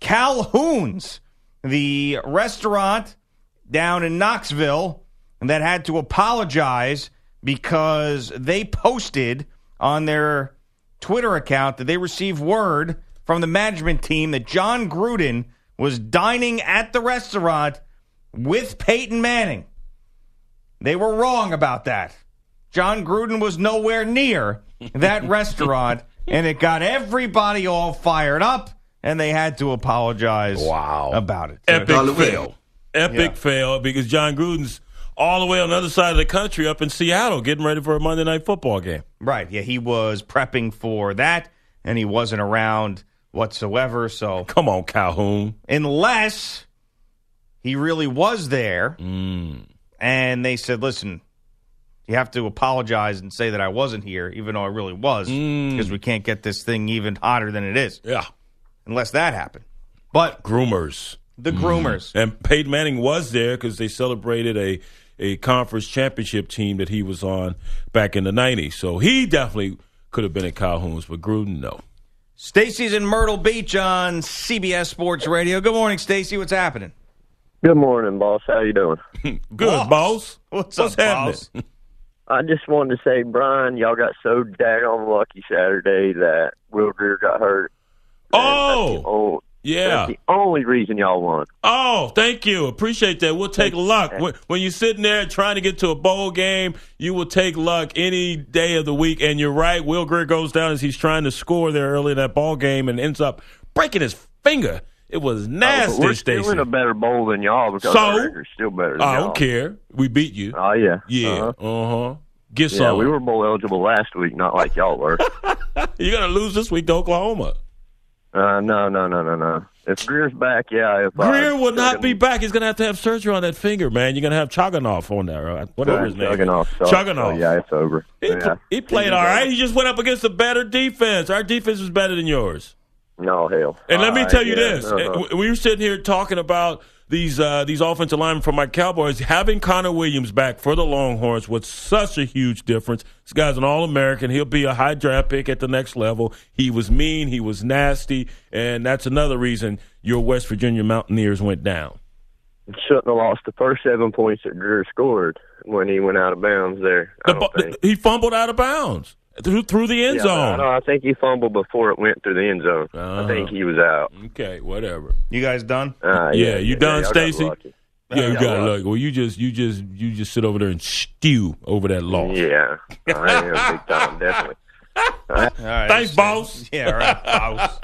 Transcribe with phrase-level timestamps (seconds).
[0.00, 1.20] Calhoun's,
[1.62, 3.16] the restaurant
[3.70, 5.02] down in Knoxville
[5.40, 7.10] that had to apologize
[7.42, 9.46] because they posted
[9.78, 10.54] on their
[11.00, 15.46] Twitter account that they received word from the management team that Jon Gruden
[15.78, 17.80] was dining at the restaurant
[18.32, 19.66] with Peyton Manning.
[20.80, 22.16] They were wrong about that.
[22.70, 24.62] Jon Gruden was nowhere near
[24.94, 28.70] that restaurant, and it got everybody all fired up,
[29.06, 31.12] and they had to apologize Wow.
[31.14, 31.58] about it.
[31.68, 32.54] Epic fail.
[32.92, 33.30] Epic Yeah.
[33.34, 34.80] fail because Jon Gruden's
[35.16, 37.80] all the way on the other side of the country up in Seattle getting ready
[37.80, 39.02] for a Monday night football game.
[39.20, 39.50] Right.
[39.50, 41.48] Yeah, he was prepping for that,
[41.84, 44.08] and he wasn't around whatsoever.
[44.08, 45.54] So, Come on, Calhoun.
[45.68, 46.66] unless
[47.62, 49.66] he really was there, Mm.
[50.00, 51.20] and they said, listen,
[52.08, 55.28] you have to apologize and say that I wasn't here, even though I really was,
[55.28, 55.70] Mm.
[55.72, 58.24] because we can't get this thing even hotter than it is, Yeah.
[58.86, 59.64] Unless that happened.
[60.12, 61.16] But Groomers.
[61.36, 62.12] the groomers.
[62.12, 62.22] Mm.
[62.22, 64.80] And Peyton Manning was there because they celebrated a,
[65.18, 67.56] a conference championship team that he was on
[67.92, 68.74] back in the 90s.
[68.74, 69.76] So he definitely
[70.10, 71.80] could have been at Calhoun's, but Gruden, no.
[72.36, 75.60] Stacy's in Myrtle Beach on CBS Sports Radio.
[75.60, 76.36] Good morning, Stacy.
[76.38, 76.92] What's happening?
[77.64, 78.42] Good morning, boss.
[78.46, 78.98] How you doing?
[79.22, 79.88] Good, Boss.
[79.88, 80.38] boss.
[80.50, 81.32] What's, What's up, happening?
[81.54, 81.62] boss?
[82.28, 87.18] I just wanted to say, Brian, y'all got so daggone lucky Saturday that Will Grier
[87.18, 87.72] got hurt.
[88.38, 89.88] Oh, yeah.
[89.88, 91.46] that's the only reason y'all won.
[91.64, 92.66] Oh, thank you.
[92.66, 93.34] Appreciate that.
[93.36, 94.12] We'll take luck.
[94.18, 97.56] When, when you're sitting there trying to get to a bowl game, you will take
[97.56, 99.20] luck any day of the week.
[99.20, 99.84] And you're right.
[99.84, 102.88] Will Grier goes down as he's trying to score there early in that ball game
[102.88, 103.42] and ends up
[103.74, 104.82] breaking his finger.
[105.08, 106.42] It was Oh, nasty, we're Stacy.
[106.42, 107.98] still in a better bowl than y'all because So?
[107.98, 109.24] our record's still better than I y'all.
[109.26, 109.76] don't care.
[109.92, 110.52] We beat you.
[110.56, 111.28] Oh yeah, yeah.
[111.28, 111.48] Uh-huh.
[111.60, 112.14] Uh huh.
[112.52, 112.98] Get Yeah, some.
[112.98, 115.16] we were bowl eligible last week, not like y'all were.
[115.98, 117.54] You're gonna lose this week to Oklahoma.
[118.36, 119.64] Uh, no, no, no, no, no.
[119.86, 121.06] If Grier's back, yeah.
[121.06, 122.42] If uh, Grier will not be back.
[122.42, 124.14] He's gonna have to have surgery on that finger, man.
[124.14, 125.68] You're gonna have Choganoff on there, right?
[125.76, 126.24] whatever his name.
[126.24, 126.30] is.
[126.32, 126.76] Chugging off.
[126.78, 127.34] So, Chugganoff.
[127.34, 128.04] so, yeah, it's over.
[128.20, 128.56] He, yeah.
[128.68, 129.48] he played all right.
[129.48, 131.30] He just went up against a better defense.
[131.30, 132.74] Our defense was better than yours.
[133.18, 133.78] No hell.
[133.88, 135.24] And let me All tell you yeah, this: uh-huh.
[135.32, 139.20] Uh, we were sitting here talking about these uh, these offensive linemen from my Cowboys
[139.20, 143.04] having Connor Williams back for the Longhorns was such a huge difference.
[143.24, 144.30] This guy's an All American.
[144.30, 146.32] He'll be a high draft pick at the next level.
[146.52, 147.28] He was mean.
[147.28, 151.98] He was nasty, and that's another reason your West Virginia Mountaineers went down.
[152.88, 156.40] shouldn't have lost the first seven points that Drew scored when he went out of
[156.40, 157.14] bounds there.
[157.24, 157.76] The don't bu- think.
[157.82, 160.54] he fumbled out of bounds through through the end Yeah, zone.
[160.54, 162.88] I, know, I think he fumbled before it went through the end zone.
[162.92, 163.24] Uh-huh.
[163.24, 164.12] I think he was out.
[164.26, 165.14] Okay, whatever.
[165.30, 165.94] You guys done?
[166.02, 167.50] Uh, Yeah, you done, y'all Stacy?
[168.10, 168.62] Yeah, you got it.
[168.62, 172.02] Look, well, you just you just you just sit over there and stew over that
[172.04, 172.36] loss.
[172.36, 172.76] Yeah,
[173.08, 174.56] I am big time, definitely.
[175.28, 175.52] Right.
[175.88, 176.64] Thanks, boss.
[176.72, 177.80] Yeah, all right, boss.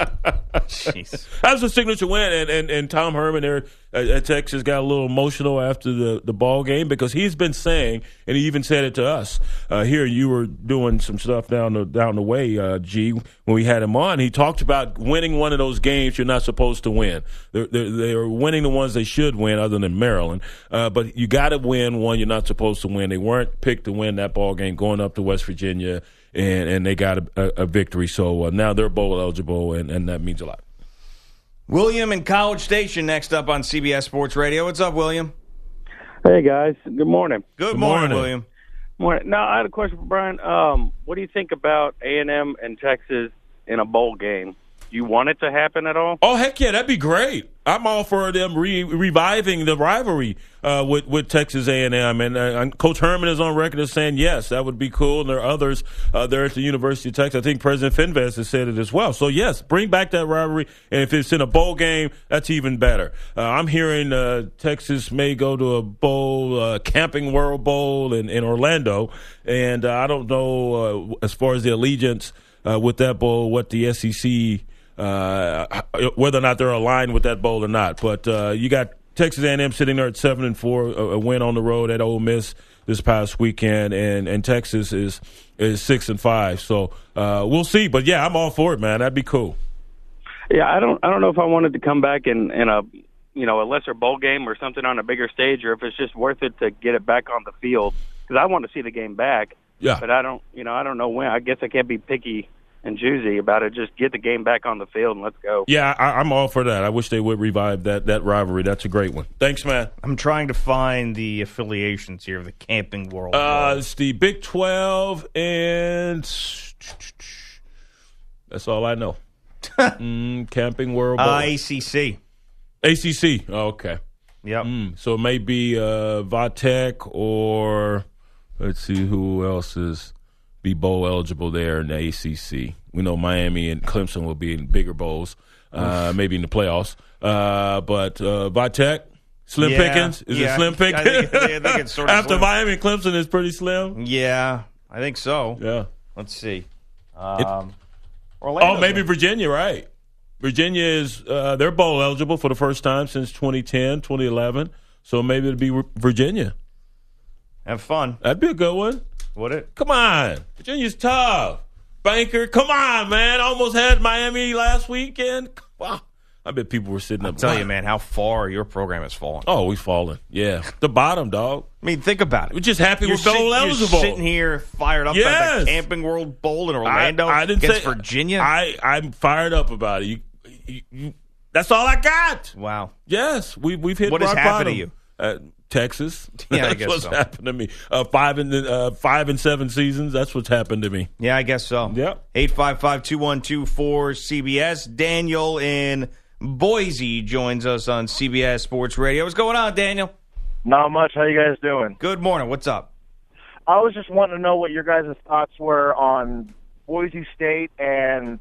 [0.68, 1.40] Jeez.
[1.40, 4.80] That was a signature win, and, and, and Tom Herman there at, at Texas got
[4.80, 8.62] a little emotional after the, the ball game because he's been saying, and he even
[8.62, 9.40] said it to us
[9.70, 10.04] uh, here.
[10.04, 13.82] You were doing some stuff down the down the way, uh, G, when we had
[13.82, 14.18] him on.
[14.18, 17.22] He talked about winning one of those games you're not supposed to win.
[17.52, 20.42] They're, they're, they're winning the ones they should win, other than Maryland.
[20.70, 23.10] Uh, but you got to win one you're not supposed to win.
[23.10, 26.02] They weren't picked to win that ball game going up to West Virginia,
[26.34, 28.08] and, and they got a, a, a victory.
[28.08, 30.60] So uh, now they're bowl eligible, and, and that means a lot.
[31.68, 34.64] William in College Station next up on CBS Sports Radio.
[34.64, 35.32] What's up, William?
[36.24, 37.42] Hey guys, good morning.
[37.56, 38.16] Good, Good morning, morning.
[38.16, 38.46] William.
[38.98, 39.30] Morning.
[39.30, 40.38] Now I had a question for Brian.
[40.38, 43.32] Um, what do you think about A and M and Texas
[43.66, 44.54] in a bowl game?
[44.92, 46.18] You want it to happen at all?
[46.20, 47.50] Oh heck yeah, that'd be great.
[47.64, 52.68] I'm all for them re- reviving the rivalry uh, with with Texas A&M, and, uh,
[52.76, 55.22] Coach Herman is on record as saying yes, that would be cool.
[55.22, 55.82] And there are others
[56.12, 57.38] uh, there at the University of Texas.
[57.38, 59.14] I think President Fenves has said it as well.
[59.14, 62.76] So yes, bring back that rivalry, and if it's in a bowl game, that's even
[62.76, 63.12] better.
[63.34, 68.28] Uh, I'm hearing uh, Texas may go to a bowl, uh, Camping World Bowl in,
[68.28, 69.10] in Orlando,
[69.46, 74.60] and I don't know as far as the allegiance with that bowl what the SEC
[74.98, 75.82] uh,
[76.16, 78.00] whether or not they're aligned with that bowl or not.
[78.00, 81.42] But uh, you got Texas A&M sitting there at seven and four, a, a win
[81.42, 82.54] on the road at Ole Miss
[82.86, 85.20] this past weekend, and, and Texas is
[85.58, 86.60] is six and five.
[86.60, 87.88] So uh, we'll see.
[87.88, 89.00] But yeah, I'm all for it, man.
[89.00, 89.56] That'd be cool.
[90.50, 92.82] Yeah, I don't I don't know if I wanted to come back in in a
[93.34, 95.96] you know a lesser bowl game or something on a bigger stage, or if it's
[95.96, 98.82] just worth it to get it back on the field because I want to see
[98.82, 99.56] the game back.
[99.78, 99.98] Yeah.
[100.00, 101.28] But I don't you know I don't know when.
[101.28, 102.48] I guess I can't be picky
[102.84, 103.74] and choosy about it.
[103.74, 105.64] Just get the game back on the field and let's go.
[105.68, 106.84] Yeah, I, I'm all for that.
[106.84, 108.62] I wish they would revive that that rivalry.
[108.62, 109.26] That's a great one.
[109.38, 109.88] Thanks, man.
[110.02, 113.34] I'm trying to find the affiliations here of the Camping World.
[113.34, 116.22] Uh, it's the Big Twelve, and
[118.48, 119.16] that's all I know.
[119.62, 121.28] mm, Camping World Bowl.
[121.28, 122.18] uh, ACC.
[122.82, 123.48] ACC.
[123.48, 123.98] Oh, okay.
[124.44, 124.64] Yep.
[124.64, 128.04] Mm, so it may be uh, Vatek or
[128.58, 130.12] let's see who else is
[130.62, 132.74] be bowl eligible there in the ACC.
[132.92, 135.36] We know Miami and Clemson will be in bigger bowls,
[135.72, 136.96] uh, maybe in the playoffs.
[137.20, 139.00] Uh, but uh, Vatek,
[139.46, 142.28] Slim Yeah, Pickens, is yeah, it Slim I think- I think it's sort of After
[142.30, 142.40] slim.
[142.40, 144.02] Miami and Clemson is pretty slim.
[144.06, 145.58] Yeah, I think so.
[145.60, 145.84] Yeah.
[146.16, 146.64] Let's see.
[147.16, 147.74] Um,
[148.40, 148.76] Orlando.
[148.76, 149.86] Oh, maybe Virginia, right?
[150.40, 154.70] Virginia is uh, they're bowl eligible for the first time since 2010, 2011.
[155.04, 156.54] So maybe it'll be Virginia.
[157.64, 158.18] Have fun.
[158.22, 159.02] That'd be a good one.
[159.34, 159.74] Would it?
[159.74, 160.38] Come on.
[160.56, 161.60] Virginia's tough.
[162.02, 163.40] Banker, come on, man.
[163.40, 165.48] Almost had Miami last weekend.
[165.78, 166.00] Wow.
[166.44, 167.36] I bet people were sitting up.
[167.36, 169.44] Tell you, man, how far your program has fallen.
[169.46, 170.18] Oh, we falling.
[170.28, 170.62] Yeah.
[170.80, 171.66] The bottom, dog.
[171.80, 172.54] I mean, think about it.
[172.54, 174.00] We're just happy You're, we're bowl sit- you're eligible.
[174.00, 175.60] sitting here fired up about Yes.
[175.60, 178.40] the Camping World Bowl in Orlando I, I didn't against say, Virginia.
[178.40, 180.06] I, I'm fired up about it.
[180.06, 180.20] You,
[180.66, 181.14] you, you,
[181.52, 182.52] that's all I got.
[182.56, 182.90] wow.
[183.06, 184.90] Yes, we, we've hit What has rock happened to you?
[185.20, 185.38] Uh,
[185.72, 186.30] Texas.
[186.50, 187.10] Yeah, I that's guess what's so.
[187.10, 187.70] happened to me.
[187.90, 190.12] Uh, five and uh, five and seven seasons.
[190.12, 191.08] That's what's happened to me.
[191.18, 191.90] Yeah, I guess so.
[191.94, 192.26] Yep.
[192.34, 196.10] 855 212 cbs Daniel in
[196.40, 199.24] Boise joins us on CBS Sports Radio.
[199.24, 200.12] What's going on, Daniel?
[200.64, 201.12] Not much.
[201.14, 201.96] How you guys doing?
[201.98, 202.48] Good morning.
[202.50, 202.92] What's up?
[203.66, 206.52] I was just wanting to know what your guys' thoughts were on
[206.86, 208.40] Boise State and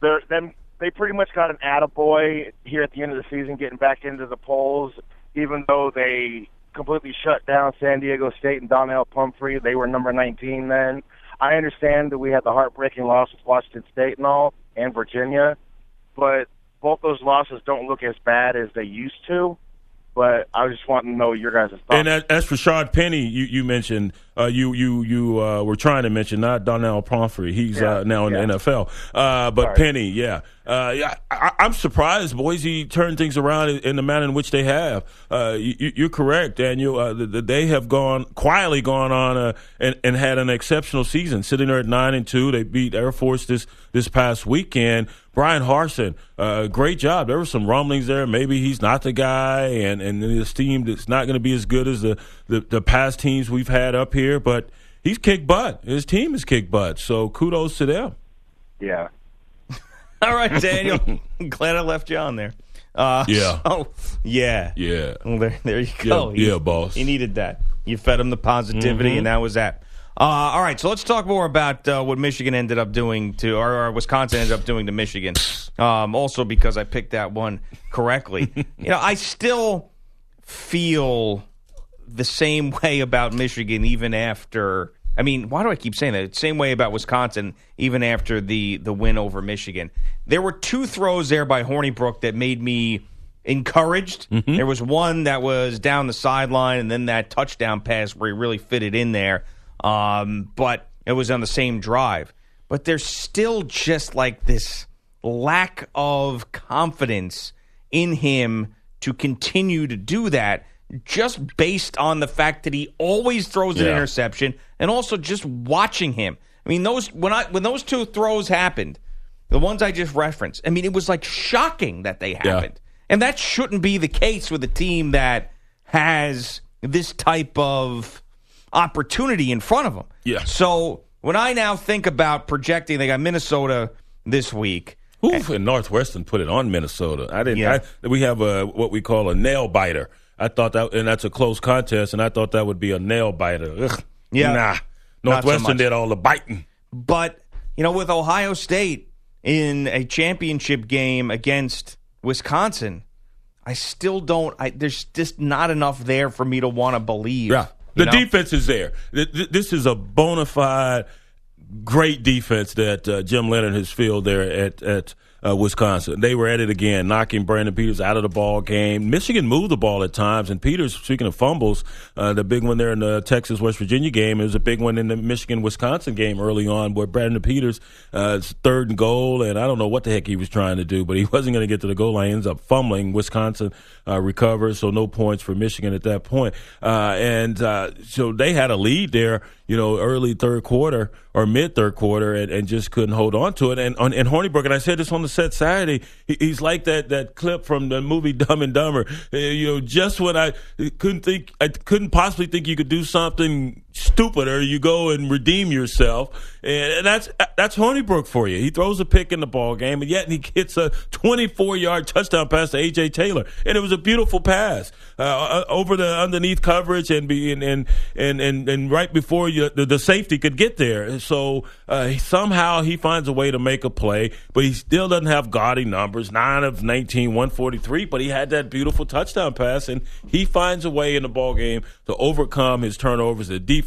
[0.00, 0.52] their them.
[0.78, 4.04] They pretty much got an attaboy here at the end of the season, getting back
[4.04, 4.92] into the polls,
[5.34, 9.58] even though they completely shut down San Diego State and Donnell Pumphrey.
[9.58, 11.02] They were number 19 then.
[11.40, 15.56] I understand that we had the heartbreaking loss with Washington State and all, and Virginia,
[16.16, 16.46] but
[16.80, 19.56] both those losses don't look as bad as they used to.
[20.14, 21.82] But I just want to know your guys' thoughts.
[21.88, 25.76] And as, as for Rashaad Penny, you, you mentioned uh, you you you uh, were
[25.76, 27.52] trying to mention not Donnell Pumphrey.
[27.52, 28.46] He's Yeah, uh, now in yeah.
[28.46, 28.90] the NFL.
[29.14, 29.76] Uh, but Sorry.
[29.76, 31.14] Penny, yeah, uh, yeah.
[31.30, 35.04] I, I'm surprised Boise turned things around in, the manner in which they have.
[35.30, 36.98] Uh, you, you're correct, Daniel.
[36.98, 41.04] Uh, the, the, they have gone quietly gone on uh, and, and had an exceptional
[41.04, 42.50] season, sitting there at nine and two.
[42.52, 45.08] They beat Air Force this this past weekend.
[45.34, 47.26] Bryan Harsin, uh, great job.
[47.26, 48.26] There were some rumblings there.
[48.26, 51.64] Maybe he's not the guy, and and his team is not going to be as
[51.64, 52.18] good as the,
[52.48, 54.38] the the past teams we've had up here.
[54.38, 54.68] But
[55.02, 55.82] he's kicked butt.
[55.84, 56.98] His team is kicked butt.
[56.98, 58.14] So kudos to them.
[58.80, 59.08] yeah.
[60.22, 60.98] All right, Daniel.
[61.48, 62.52] Glad I left you on there.
[62.94, 63.60] Uh, Yeah.
[63.64, 63.88] Oh,
[64.22, 64.72] yeah.
[64.76, 65.14] Yeah.
[65.24, 66.28] Well, there, there you go.
[66.30, 66.94] Yeah, He- yeah, boss.
[66.94, 67.60] He needed that.
[67.84, 69.18] You fed him the positivity, Mm-hmm.
[69.18, 69.81] and that was that.
[70.14, 73.56] Uh, all right, so let's talk more about uh, what Michigan ended up doing to,
[73.56, 75.34] or, or Wisconsin ended up doing to Michigan.
[75.78, 77.60] Um, also, because I picked that one
[77.90, 78.52] correctly.
[78.78, 79.90] you know, I still
[80.42, 81.42] feel
[82.06, 84.92] the same way about Michigan, even after.
[85.16, 86.36] I mean, why do I keep saying that?
[86.36, 89.90] Same way about Wisconsin, even after the the win over Michigan.
[90.26, 93.06] There were two throws there by Hornibrook that made me
[93.44, 94.28] encouraged.
[94.46, 98.38] There was one that was down the sideline, and then that touchdown pass where he
[98.38, 99.44] really fitted in there.
[99.82, 102.32] Um, but it was on the same drive.
[102.68, 104.86] But there's still just like this
[105.22, 107.52] lack of confidence
[107.90, 110.64] in him to continue to do that
[111.04, 113.92] just based on the fact that he always throws an Yeah.
[113.92, 116.36] interception and also just watching him.
[116.64, 118.98] I mean those when I when those two throws happened,
[119.48, 122.80] the ones I just referenced, I mean it was like shocking that they happened.
[123.08, 125.52] And that shouldn't be the case with a team that
[125.84, 128.21] has this type of
[128.72, 130.04] opportunity in front of them.
[130.24, 130.44] Yeah.
[130.44, 133.92] So when I now think about projecting, they got Minnesota
[134.24, 134.98] this week.
[135.24, 137.28] Oof, and Northwestern put it on Minnesota.
[137.30, 137.58] I didn't.
[137.58, 137.78] Yeah.
[138.02, 140.10] I, we have a what we call a nail biter.
[140.38, 142.98] I thought that, and that's a close contest, and I thought that would be a
[142.98, 143.84] nail biter.
[143.84, 144.04] Ugh.
[144.32, 144.52] Yeah.
[144.52, 144.76] nah.
[145.24, 146.66] Not so Northwestern did all the biting.
[146.92, 147.38] But,
[147.76, 149.12] you know, with Ohio State
[149.44, 153.04] in a championship game against Wisconsin,
[153.64, 154.56] I still don't.
[154.58, 157.52] I, there's just not enough there for me to want to believe.
[157.52, 158.12] Yeah, the know?
[158.12, 158.92] defense is there.
[159.14, 161.04] Th- th- This is a bona fide
[161.84, 165.14] great defense that uh, Jim Leonhard has filled there at at
[165.46, 166.20] uh, Wisconsin.
[166.20, 169.10] They were at it again, knocking Brandon Peters out of the ball game.
[169.10, 171.84] Michigan moved the ball at times, and Peters, speaking of fumbles,
[172.16, 174.80] uh, the big one there in the Texas West Virginia game, it was a big
[174.80, 177.80] one in the Michigan Wisconsin game early on, where Brandon Peters
[178.12, 180.84] uh, third and goal, and I don't know what the heck he was trying to
[180.84, 182.28] do, but he wasn't going to get to the goal line.
[182.28, 183.12] He ends up fumbling.
[183.12, 183.72] Wisconsin
[184.06, 186.54] uh, recovers, so no points for Michigan at that point.
[186.82, 191.46] Uh, and uh, so they had a lead there you know, early third quarter or
[191.46, 193.78] mid third quarter and, and, just couldn't hold on to it.
[193.78, 196.84] And on and Hornibrook, and I said this on the set Saturday, he, he's like
[196.84, 199.06] that that clip from the movie Dumb and Dumber.
[199.32, 200.52] Uh, you know, just when I
[200.98, 205.70] couldn't think, I couldn't possibly think you could do something stupider, you go and redeem
[205.70, 208.58] yourself, and that's that's Hornibrook for you.
[208.58, 212.06] He throws a pick in the ball game, and yet he gets a 24 yard
[212.06, 216.16] touchdown pass to AJ Taylor, and it was a beautiful pass uh, uh, over the
[216.18, 220.56] underneath coverage and be and and and and, right before you the, the safety could
[220.56, 221.18] get there.
[221.20, 225.26] So uh, somehow he finds a way to make a play, but he still doesn't
[225.26, 230.02] have gaudy numbers 9 of 19, 143, but he had that beautiful touchdown pass, and
[230.26, 233.48] he finds a way in the ball game to overcome his turnovers.
[233.48, 233.81] The defense,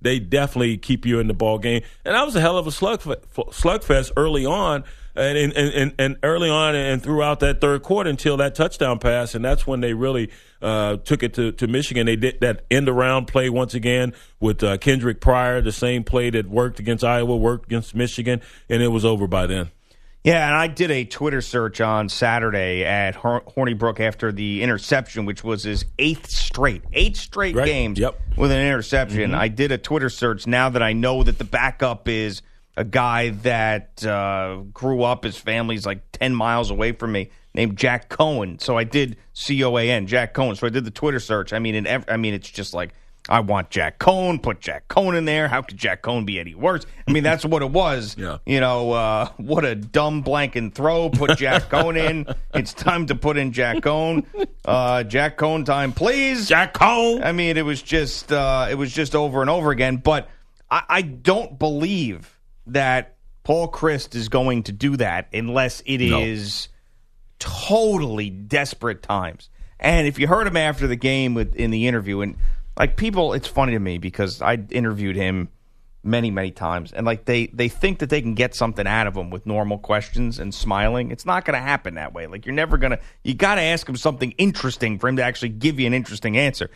[0.00, 1.82] they definitely keep you in the ball game.
[2.04, 4.84] And that was a hell of a slug, slugfest early on
[5.14, 9.34] and, and, and, and early on and throughout that third quarter until that touchdown pass,
[9.34, 10.30] and that's when they really
[10.60, 12.06] uh, took it to, to Michigan.
[12.06, 16.30] They did that end around play once again with uh, Kendrick Pryor, the same play
[16.30, 19.70] that worked against Iowa, worked against Michigan, and it was over by then.
[20.24, 25.42] Yeah, and I did a Twitter search on Saturday at Hornibrook after the interception, which
[25.42, 27.66] was his eighth straight, eight straight right.
[27.66, 28.20] games yep.
[28.36, 29.32] with an interception.
[29.32, 29.40] Mm-hmm.
[29.40, 32.42] I did a Twitter search now that I know that the backup is
[32.76, 37.76] a guy that uh, grew up, his family's like 10 miles away from me, named
[37.76, 38.60] Jack Coan.
[38.60, 40.56] So I did C O A N, Jack Coan.
[40.56, 41.52] So I did the Twitter search.
[41.52, 42.94] I mean, in ev- I mean, it's just like,
[43.28, 45.46] I want Jack Coan, put Jack Coan in there.
[45.46, 46.84] How could Jack Coan be any worse?
[47.06, 48.16] I mean, that's what it was.
[48.18, 48.38] yeah.
[48.44, 51.08] You know, uh, what a dumb blank and throw.
[51.08, 52.26] Put Jack Coan in.
[52.54, 54.26] It's time to put in Jack Coan.
[54.62, 56.48] Uh, Jack Coan time, please.
[56.48, 57.24] Jack Coan.
[57.24, 59.96] I mean, it was just, uh, it was just over and over again.
[59.96, 60.28] But
[60.70, 66.20] I, I don't believe that Paul Chryst is going to do that unless it no.
[66.20, 66.68] is
[67.38, 69.48] totally desperate times.
[69.80, 72.36] And if you heard him after the game with in the interview, and
[72.78, 75.48] like people, it's funny to me because I interviewed him
[76.04, 79.16] many, many times, and like they they think that they can get something out of
[79.16, 81.10] him with normal questions and smiling.
[81.10, 82.26] It's not going to happen that way.
[82.26, 82.98] Like you're never gonna.
[83.22, 86.36] You got to ask him something interesting for him to actually give you an interesting
[86.36, 86.70] answer.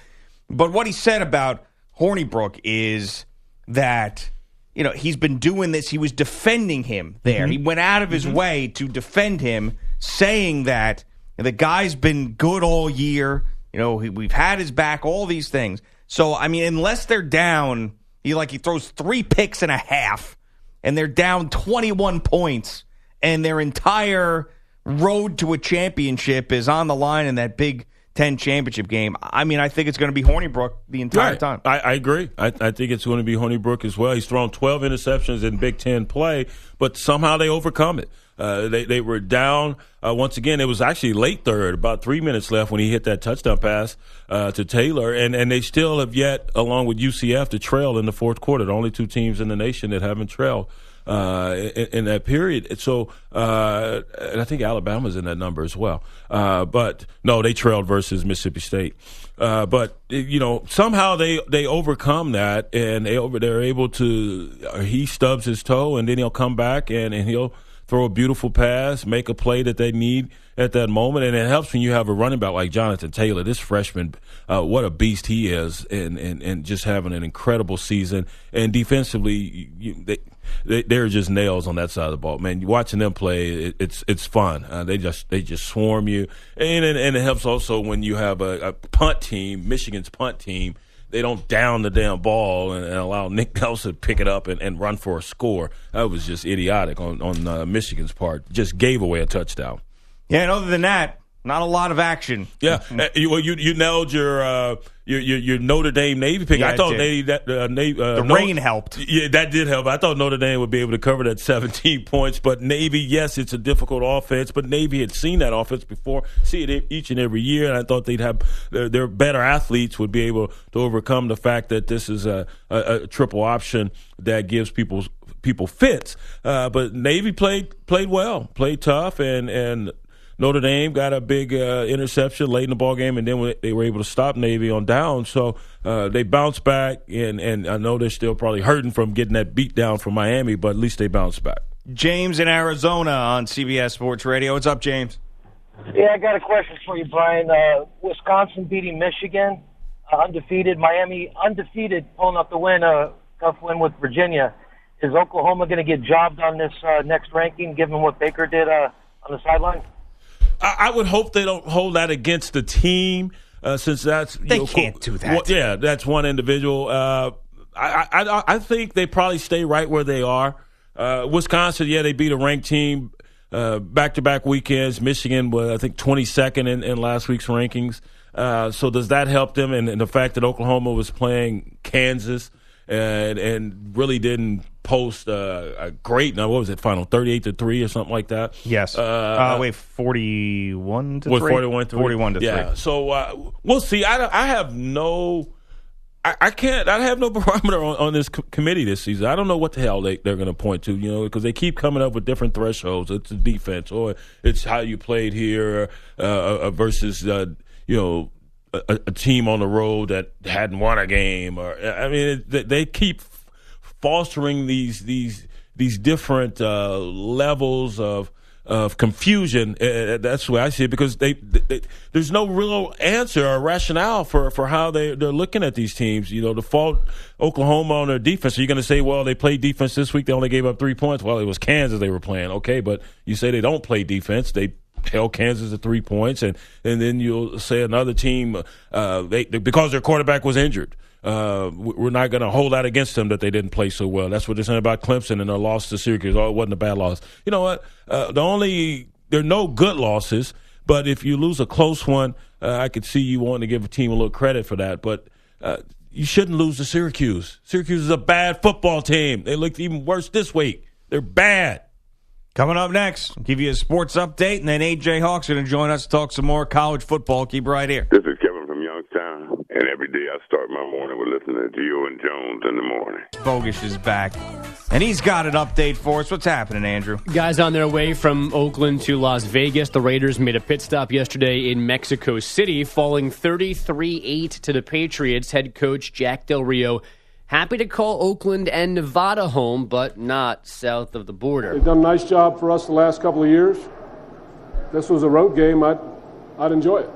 [0.48, 1.64] But what he said about
[1.98, 3.24] Hornibrook is
[3.68, 4.30] that
[4.76, 5.88] you know, he's been doing this.
[5.88, 7.44] He was defending him there.
[7.44, 7.52] Mm-hmm.
[7.52, 8.34] He went out of his mm-hmm.
[8.34, 11.02] way to defend him, saying that
[11.38, 13.44] the guy's been good all year.
[13.76, 15.83] You know, he, we've had his back, all these things.
[16.06, 17.92] So, I mean, unless they're down,
[18.25, 20.35] he like he throws three picks and a half,
[20.83, 22.85] and they're down 21 points,
[23.21, 24.49] and their entire
[24.87, 27.85] road to a championship is on the line in that big
[28.16, 29.16] 10 championship game.
[29.23, 31.40] I mean, I think it's going to be Hornibrook the entire right.
[31.40, 31.61] time.
[31.64, 32.30] I, I agree.
[32.37, 34.12] I, I, think it's going to be Hornibrook as well.
[34.12, 36.46] He's thrown 12 interceptions in Big Ten play,
[36.78, 38.08] but somehow they overcome it.
[38.38, 39.76] Uh, they, they were down.
[40.04, 43.04] Uh, once again, it was actually late third, about three minutes left when he hit
[43.04, 43.96] that touchdown pass
[44.28, 45.14] uh, to Taylor.
[45.14, 48.64] And, and they still have yet, along with UCF, to trail in the fourth quarter.
[48.64, 50.66] The only two teams in the nation that haven't trailed
[51.06, 52.78] uh, in, in, that period.
[52.80, 56.02] So, uh, and I think Alabama's in that number as well.
[56.28, 58.96] Uh, but no, they trailed versus Mississippi State.
[59.38, 64.50] Uh, but you know, somehow they they overcome that, and they over they're able to.
[64.80, 67.52] He stubs his toe, and then he'll come back and, and he'll
[67.86, 71.46] throw a beautiful pass, make a play that they need at that moment, and it
[71.46, 73.42] helps when you have a running back like Jonathan Taylor.
[73.42, 74.14] This freshman,
[74.48, 78.26] uh, what a beast he is, and, and and just having an incredible season.
[78.52, 80.18] And defensively, you, they,
[80.66, 82.38] they they're just nails on that side of the ball.
[82.38, 84.64] Man, watching them play, it, it's it's fun.
[84.64, 88.16] Uh, they just they just swarm you, and, and and it helps also when you
[88.16, 90.75] have a, a punt team, Michigan's punt team
[91.11, 94.49] they don't down the damn ball and, and allow Nick Nelson to pick it up
[94.49, 95.70] and, and, run for a score.
[95.92, 98.50] That was just idiotic on on uh, Michigan's part.
[98.50, 99.80] Just gave away a touchdown.
[100.28, 102.48] Yeah, and other than that, not a lot of action.
[102.60, 104.42] Yeah, uh, well, you you nailed your.
[104.42, 104.76] Uh,
[105.06, 106.58] your, your, your Notre Dame Navy pick.
[106.58, 108.98] Yeah, I thought Navy that uh, Navy, uh, the Notre, rain helped.
[108.98, 109.86] Yeah, that did help.
[109.86, 113.38] I thought Notre Dame would be able to cover that 17 points, but Navy, yes,
[113.38, 117.20] it's a difficult offense, but Navy had seen that offense before, see it each and
[117.20, 120.80] every year, and I thought they'd have their, their better athletes would be able to
[120.80, 125.04] overcome the fact that this is a, a, a triple option that gives people
[125.42, 126.16] people fits.
[126.44, 129.92] Uh, but Navy played played well, played tough, and and
[130.38, 133.72] Notre Dame got a big uh, interception late in the ball game, and then they
[133.72, 135.24] were able to stop Navy on down.
[135.24, 139.32] So uh, they bounced back, and, and I know they're still probably hurting from getting
[139.32, 141.60] that beat down from Miami, but at least they bounced back.
[141.92, 144.52] James in Arizona on CBS Sports Radio.
[144.52, 145.18] What's up, James?
[145.94, 147.50] Yeah, I got a question for you, Brian.
[147.50, 149.62] Uh, Wisconsin beating Michigan,
[150.12, 150.78] uh, undefeated.
[150.78, 154.52] Miami undefeated, pulling up the win, a uh, tough win with Virginia.
[155.02, 158.68] Is Oklahoma going to get jobbed on this uh, next ranking, given what Baker did
[158.68, 158.90] uh,
[159.22, 159.82] on the sideline?
[160.60, 163.32] I, I would hope they don't hold that against the team,
[163.62, 165.30] uh, since that's They know, can't do that.
[165.32, 166.88] well, yeah, that's one individual.
[166.88, 167.32] Uh,
[167.75, 170.56] I, I I think they probably stay right where they are.
[170.94, 173.12] Uh, Wisconsin, yeah, they beat a ranked team
[173.50, 175.00] back to back weekends.
[175.00, 178.00] Michigan was I think twenty second in, in last week's rankings.
[178.34, 179.72] Uh, so does that help them?
[179.72, 182.50] And, and the fact that Oklahoma was playing Kansas
[182.88, 186.78] and and really didn't post uh, a great now what was it?
[186.80, 188.54] Final 38 to 3 or something like that?
[188.64, 188.96] Yes.
[188.96, 191.50] uh, Uh, wait, 41 to with 3?
[191.50, 192.76] 41 to 41 to yeah 3.
[192.76, 194.04] so uh, we'll see.
[194.04, 195.48] I, I have no
[196.24, 199.26] I, I can't I have no barometer on, on this co- committee this season.
[199.26, 201.42] I don't know what the hell they, they're going to point to you know because
[201.42, 203.10] they keep coming up with different thresholds.
[203.10, 205.88] It's the defense or it's how you played here
[206.18, 207.46] uh, uh, versus uh,
[207.86, 208.30] you know
[208.72, 212.68] a, a team on the road that hadn't won a game or I mean it,
[212.68, 213.20] they keep
[214.06, 218.30] fostering these these these different uh, levels of
[218.64, 219.72] of confusion.
[219.80, 221.80] Uh, that's the way I see it because they, they,
[222.12, 226.30] there's no real answer or rationale for, for how they they're looking at these teams.
[226.30, 227.00] You know, the fault
[227.40, 228.56] Oklahoma on their defense.
[228.56, 230.26] Are you going to say, well, they played defense this week?
[230.26, 231.25] They only gave up three points.
[231.25, 232.52] Well, it was Kansas they were playing.
[232.52, 234.52] Okay, but you say they don't play defense.
[234.52, 234.75] They
[235.10, 239.90] held Kansas to three points, and and then you'll say another team uh, they because
[239.90, 240.94] their quarterback was injured.
[241.25, 244.28] Uh, we're not going to hold that against them that they didn't play so well.
[244.28, 246.37] That's what they're saying about Clemson and their loss to Syracuse.
[246.37, 247.20] Oh, it wasn't a bad loss.
[247.44, 247.85] You know what?
[248.06, 250.54] Uh, the only there are no good losses,
[250.87, 253.85] but if you lose a close one, uh, I could see you wanting to give
[253.85, 255.02] a team a little credit for that.
[255.02, 255.26] But
[255.61, 255.78] uh,
[256.12, 257.61] you shouldn't lose to Syracuse.
[257.64, 259.42] Syracuse is a bad football team.
[259.42, 260.87] They looked even worse this week.
[261.08, 261.82] They're bad.
[262.54, 265.90] Coming up next, give you a sports update, and then AJ Hawk's going to join
[265.90, 267.44] us to talk some more college football.
[267.44, 268.08] Keep right here.
[268.11, 271.68] This is Kevin from Youngstown, and every day I start my morning with listening to
[271.68, 273.23] Gio and Jones in the morning.
[273.45, 274.33] Bogus is back,
[274.90, 276.30] and he's got an update for us.
[276.30, 277.18] What's happening, Andrew?
[277.35, 279.90] Guys on their way from Oakland to Las Vegas.
[279.90, 284.83] The Raiders made a pit stop yesterday in Mexico City, falling 33 8 to the
[284.83, 285.50] Patriots.
[285.50, 287.02] Head coach Jack Del Rio
[287.47, 291.75] happy to call Oakland and Nevada home, but not south of the border.
[291.75, 293.76] They've done a nice job for us the last couple of years.
[293.76, 295.99] If this was a road game, I'd,
[296.58, 297.10] I'd enjoy it.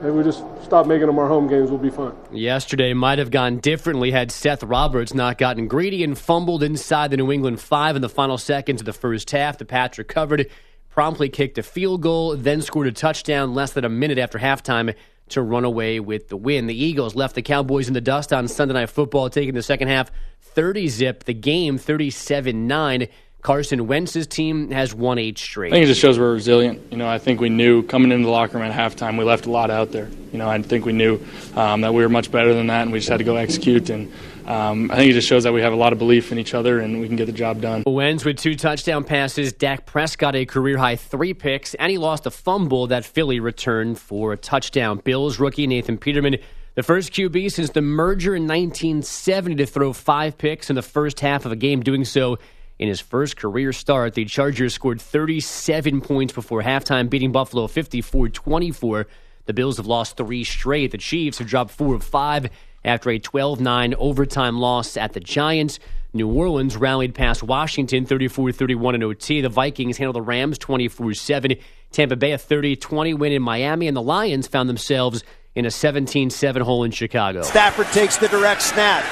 [0.00, 2.14] Maybe we just stop making them our home games, we'll be fine.
[2.32, 7.18] Yesterday might have gone differently had Seth Roberts not gotten greedy and fumbled inside the
[7.18, 9.58] New England five in the final seconds of the first half.
[9.58, 10.48] The Pats recovered,
[10.88, 14.94] promptly kicked a field goal, then scored a touchdown less than a minute after halftime
[15.28, 16.66] to run away with the win.
[16.66, 19.88] The Eagles left the Cowboys in the dust on Sunday Night Football, taking the second
[19.88, 20.10] half
[20.40, 23.06] 30 zip, the game 37 9.
[23.42, 25.72] Carson Wentz's team has won eight straight.
[25.72, 26.80] I think it just shows we're resilient.
[26.90, 29.46] You know, I think we knew coming into the locker room at halftime, we left
[29.46, 30.10] a lot out there.
[30.32, 31.18] You know, I think we knew
[31.56, 33.88] um, that we were much better than that, and we just had to go execute.
[33.88, 34.12] And
[34.46, 36.52] um, I think it just shows that we have a lot of belief in each
[36.52, 37.82] other, and we can get the job done.
[37.86, 39.54] Wentz with two touchdown passes.
[39.54, 43.98] Dak Prescott a career high three picks, and he lost a fumble that Philly returned
[43.98, 44.98] for a touchdown.
[44.98, 46.36] Bills rookie Nathan Peterman,
[46.74, 51.20] the first QB since the merger in 1970 to throw five picks in the first
[51.20, 52.38] half of a game, doing so
[52.80, 54.14] in his first career start.
[54.14, 59.06] The Chargers scored 37 points before halftime, beating Buffalo 54 24.
[59.44, 60.90] The Bills have lost three straight.
[60.90, 62.48] The Chiefs have dropped four of five
[62.82, 65.78] after a 12 9 overtime loss at the Giants.
[66.14, 69.40] New Orleans rallied past Washington 34 31 in OT.
[69.40, 71.56] Oh the Vikings handled the Rams 24 7.
[71.92, 75.22] Tampa Bay a 30 20 win in Miami, and the Lions found themselves
[75.54, 77.42] in a 17 7 hole in Chicago.
[77.42, 79.04] Stafford takes the direct snap.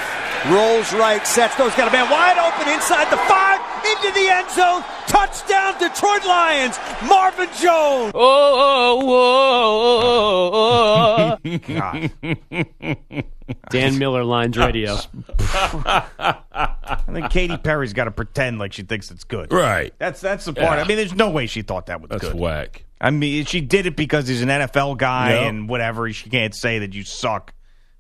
[0.47, 4.49] Rolls right, sets those, got a man wide open inside the five, into the end
[4.51, 4.85] zone.
[5.09, 6.79] Touchdown, Detroit Lions.
[7.09, 8.13] Marvin Jones.
[8.15, 9.01] Oh, oh,
[10.15, 11.39] oh, oh.
[11.45, 11.59] oh.
[11.67, 12.11] God.
[13.71, 14.97] Dan Miller Lions Radio.
[15.41, 19.53] I think Katy Perry's got to pretend like she thinks it's good.
[19.53, 19.93] Right.
[19.99, 20.79] That's that's the part.
[20.79, 20.85] Yeah.
[20.85, 22.33] I mean, there's no way she thought that was That's good.
[22.33, 22.85] That's whack.
[23.01, 25.43] I mean, she did it because he's an NFL guy Yep.
[25.49, 26.13] and whatever.
[26.13, 27.53] She can't say that you suck.